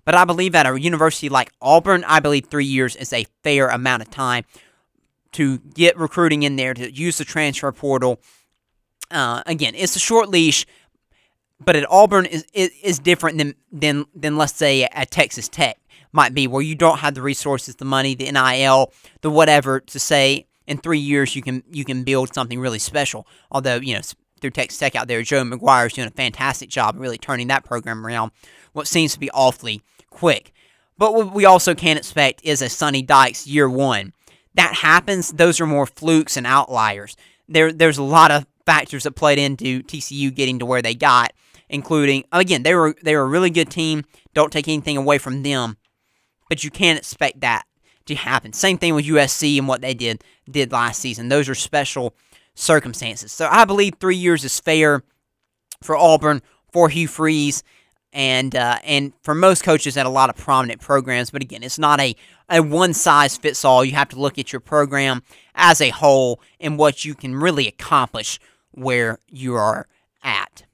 But 0.04 0.14
I 0.14 0.24
believe 0.24 0.54
at 0.54 0.66
a 0.66 0.80
university 0.80 1.28
like 1.28 1.52
Auburn, 1.60 2.04
I 2.04 2.20
believe 2.20 2.46
three 2.46 2.64
years 2.64 2.96
is 2.96 3.12
a 3.12 3.26
fair 3.42 3.68
amount 3.68 4.02
of 4.02 4.10
time 4.10 4.44
to 5.32 5.58
get 5.58 5.98
recruiting 5.98 6.42
in 6.42 6.56
there, 6.56 6.74
to 6.74 6.92
use 6.92 7.18
the 7.18 7.24
transfer 7.24 7.70
portal. 7.72 8.20
Uh, 9.10 9.42
again, 9.46 9.74
it's 9.74 9.96
a 9.96 10.00
short 10.00 10.28
leash, 10.28 10.66
but 11.60 11.76
at 11.76 11.88
Auburn 11.90 12.26
is, 12.26 12.46
is, 12.52 12.70
is 12.82 12.98
different 12.98 13.38
than, 13.38 13.54
than, 13.70 14.06
than, 14.14 14.36
let's 14.36 14.54
say, 14.54 14.84
at 14.84 15.10
Texas 15.10 15.48
Tech 15.48 15.78
might 16.12 16.34
be, 16.34 16.46
where 16.46 16.62
you 16.62 16.74
don't 16.74 16.98
have 16.98 17.14
the 17.14 17.22
resources, 17.22 17.76
the 17.76 17.84
money, 17.84 18.14
the 18.14 18.30
NIL, 18.30 18.92
the 19.20 19.30
whatever 19.30 19.80
to 19.80 20.00
say 20.00 20.46
in 20.70 20.78
three 20.78 21.00
years 21.00 21.34
you 21.34 21.42
can 21.42 21.64
you 21.70 21.84
can 21.84 22.04
build 22.04 22.32
something 22.32 22.60
really 22.60 22.78
special. 22.78 23.26
Although 23.50 23.76
you 23.76 23.94
know 23.94 24.00
through 24.40 24.52
Texas 24.52 24.78
Tech 24.78 24.94
out 24.94 25.08
there, 25.08 25.20
Joe 25.22 25.42
McGuire 25.42 25.86
is 25.86 25.92
doing 25.92 26.08
a 26.08 26.12
fantastic 26.12 26.70
job 26.70 26.94
really 26.96 27.18
turning 27.18 27.48
that 27.48 27.64
program 27.64 28.06
around. 28.06 28.30
What 28.72 28.86
seems 28.86 29.12
to 29.12 29.20
be 29.20 29.30
awfully 29.32 29.82
quick. 30.08 30.52
But 30.96 31.14
what 31.14 31.34
we 31.34 31.44
also 31.44 31.74
can't 31.74 31.98
expect 31.98 32.40
is 32.44 32.62
a 32.62 32.68
Sonny 32.68 33.02
Dykes 33.02 33.46
year 33.46 33.68
one. 33.68 34.12
That 34.54 34.74
happens. 34.74 35.32
Those 35.32 35.60
are 35.60 35.66
more 35.66 35.86
flukes 35.86 36.36
and 36.36 36.46
outliers. 36.46 37.16
There, 37.48 37.72
there's 37.72 37.98
a 37.98 38.02
lot 38.02 38.30
of 38.30 38.46
factors 38.66 39.04
that 39.04 39.12
played 39.12 39.38
into 39.38 39.82
TCU 39.82 40.32
getting 40.32 40.58
to 40.60 40.66
where 40.66 40.82
they 40.82 40.94
got, 40.94 41.32
including 41.68 42.24
again 42.30 42.62
they 42.62 42.76
were 42.76 42.94
they 43.02 43.16
were 43.16 43.22
a 43.22 43.28
really 43.28 43.50
good 43.50 43.70
team. 43.70 44.04
Don't 44.34 44.52
take 44.52 44.68
anything 44.68 44.96
away 44.96 45.18
from 45.18 45.42
them, 45.42 45.78
but 46.48 46.62
you 46.62 46.70
can't 46.70 46.98
expect 46.98 47.40
that 47.40 47.64
to 48.10 48.16
happen. 48.16 48.52
Same 48.52 48.78
thing 48.78 48.94
with 48.94 49.06
USC 49.06 49.58
and 49.58 49.66
what 49.66 49.80
they 49.80 49.94
did 49.94 50.22
did 50.50 50.72
last 50.72 51.00
season. 51.00 51.28
Those 51.28 51.48
are 51.48 51.54
special 51.54 52.14
circumstances. 52.54 53.32
So 53.32 53.48
I 53.50 53.64
believe 53.64 53.94
three 53.98 54.16
years 54.16 54.44
is 54.44 54.60
fair 54.60 55.02
for 55.82 55.96
Auburn, 55.96 56.42
for 56.72 56.88
Hugh 56.88 57.08
Freeze, 57.08 57.62
and 58.12 58.54
uh, 58.56 58.78
and 58.84 59.12
for 59.22 59.34
most 59.34 59.62
coaches 59.62 59.96
at 59.96 60.06
a 60.06 60.10
lot 60.10 60.30
of 60.30 60.36
prominent 60.36 60.80
programs. 60.80 61.30
But 61.30 61.42
again, 61.42 61.62
it's 61.62 61.78
not 61.78 62.00
a, 62.00 62.14
a 62.48 62.60
one 62.60 62.92
size 62.92 63.36
fits 63.36 63.64
all. 63.64 63.84
You 63.84 63.92
have 63.92 64.08
to 64.10 64.20
look 64.20 64.38
at 64.38 64.52
your 64.52 64.60
program 64.60 65.22
as 65.54 65.80
a 65.80 65.90
whole 65.90 66.40
and 66.58 66.78
what 66.78 67.04
you 67.04 67.14
can 67.14 67.36
really 67.36 67.68
accomplish 67.68 68.38
where 68.72 69.18
you 69.28 69.54
are 69.54 69.86
at. 70.22 70.64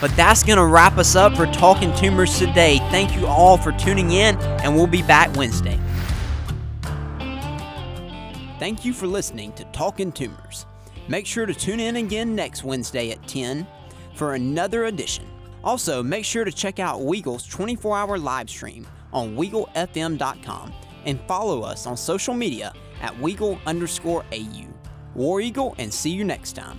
But 0.00 0.14
that's 0.16 0.42
going 0.42 0.58
to 0.58 0.64
wrap 0.64 0.98
us 0.98 1.14
up 1.14 1.36
for 1.36 1.46
Talking 1.46 1.94
Toomers 1.94 2.38
today. 2.38 2.78
Thank 2.90 3.14
you 3.16 3.26
all 3.26 3.56
for 3.56 3.72
tuning 3.72 4.10
in, 4.10 4.36
and 4.36 4.74
we'll 4.74 4.86
be 4.86 5.02
back 5.02 5.34
Wednesday. 5.36 5.78
Thank 8.60 8.84
you 8.84 8.92
for 8.92 9.06
listening 9.06 9.52
to 9.54 9.64
Talking 9.72 10.12
Toomers. 10.12 10.66
Make 11.08 11.24
sure 11.24 11.46
to 11.46 11.54
tune 11.54 11.80
in 11.80 11.96
again 11.96 12.34
next 12.34 12.62
Wednesday 12.62 13.10
at 13.10 13.26
10 13.26 13.66
for 14.14 14.34
another 14.34 14.84
edition. 14.84 15.24
Also, 15.64 16.02
make 16.02 16.26
sure 16.26 16.44
to 16.44 16.52
check 16.52 16.78
out 16.78 17.00
Weagle's 17.00 17.46
24 17.46 17.96
hour 17.96 18.18
live 18.18 18.50
stream 18.50 18.86
on 19.14 19.34
WeagleFM.com 19.34 20.74
and 21.06 21.18
follow 21.22 21.62
us 21.62 21.86
on 21.86 21.96
social 21.96 22.34
media 22.34 22.74
at 23.00 23.14
Weagle 23.14 23.58
underscore 23.64 24.26
AU. 24.30 24.66
War 25.14 25.40
Eagle, 25.40 25.74
and 25.78 25.90
see 25.90 26.10
you 26.10 26.22
next 26.22 26.52
time. 26.52 26.78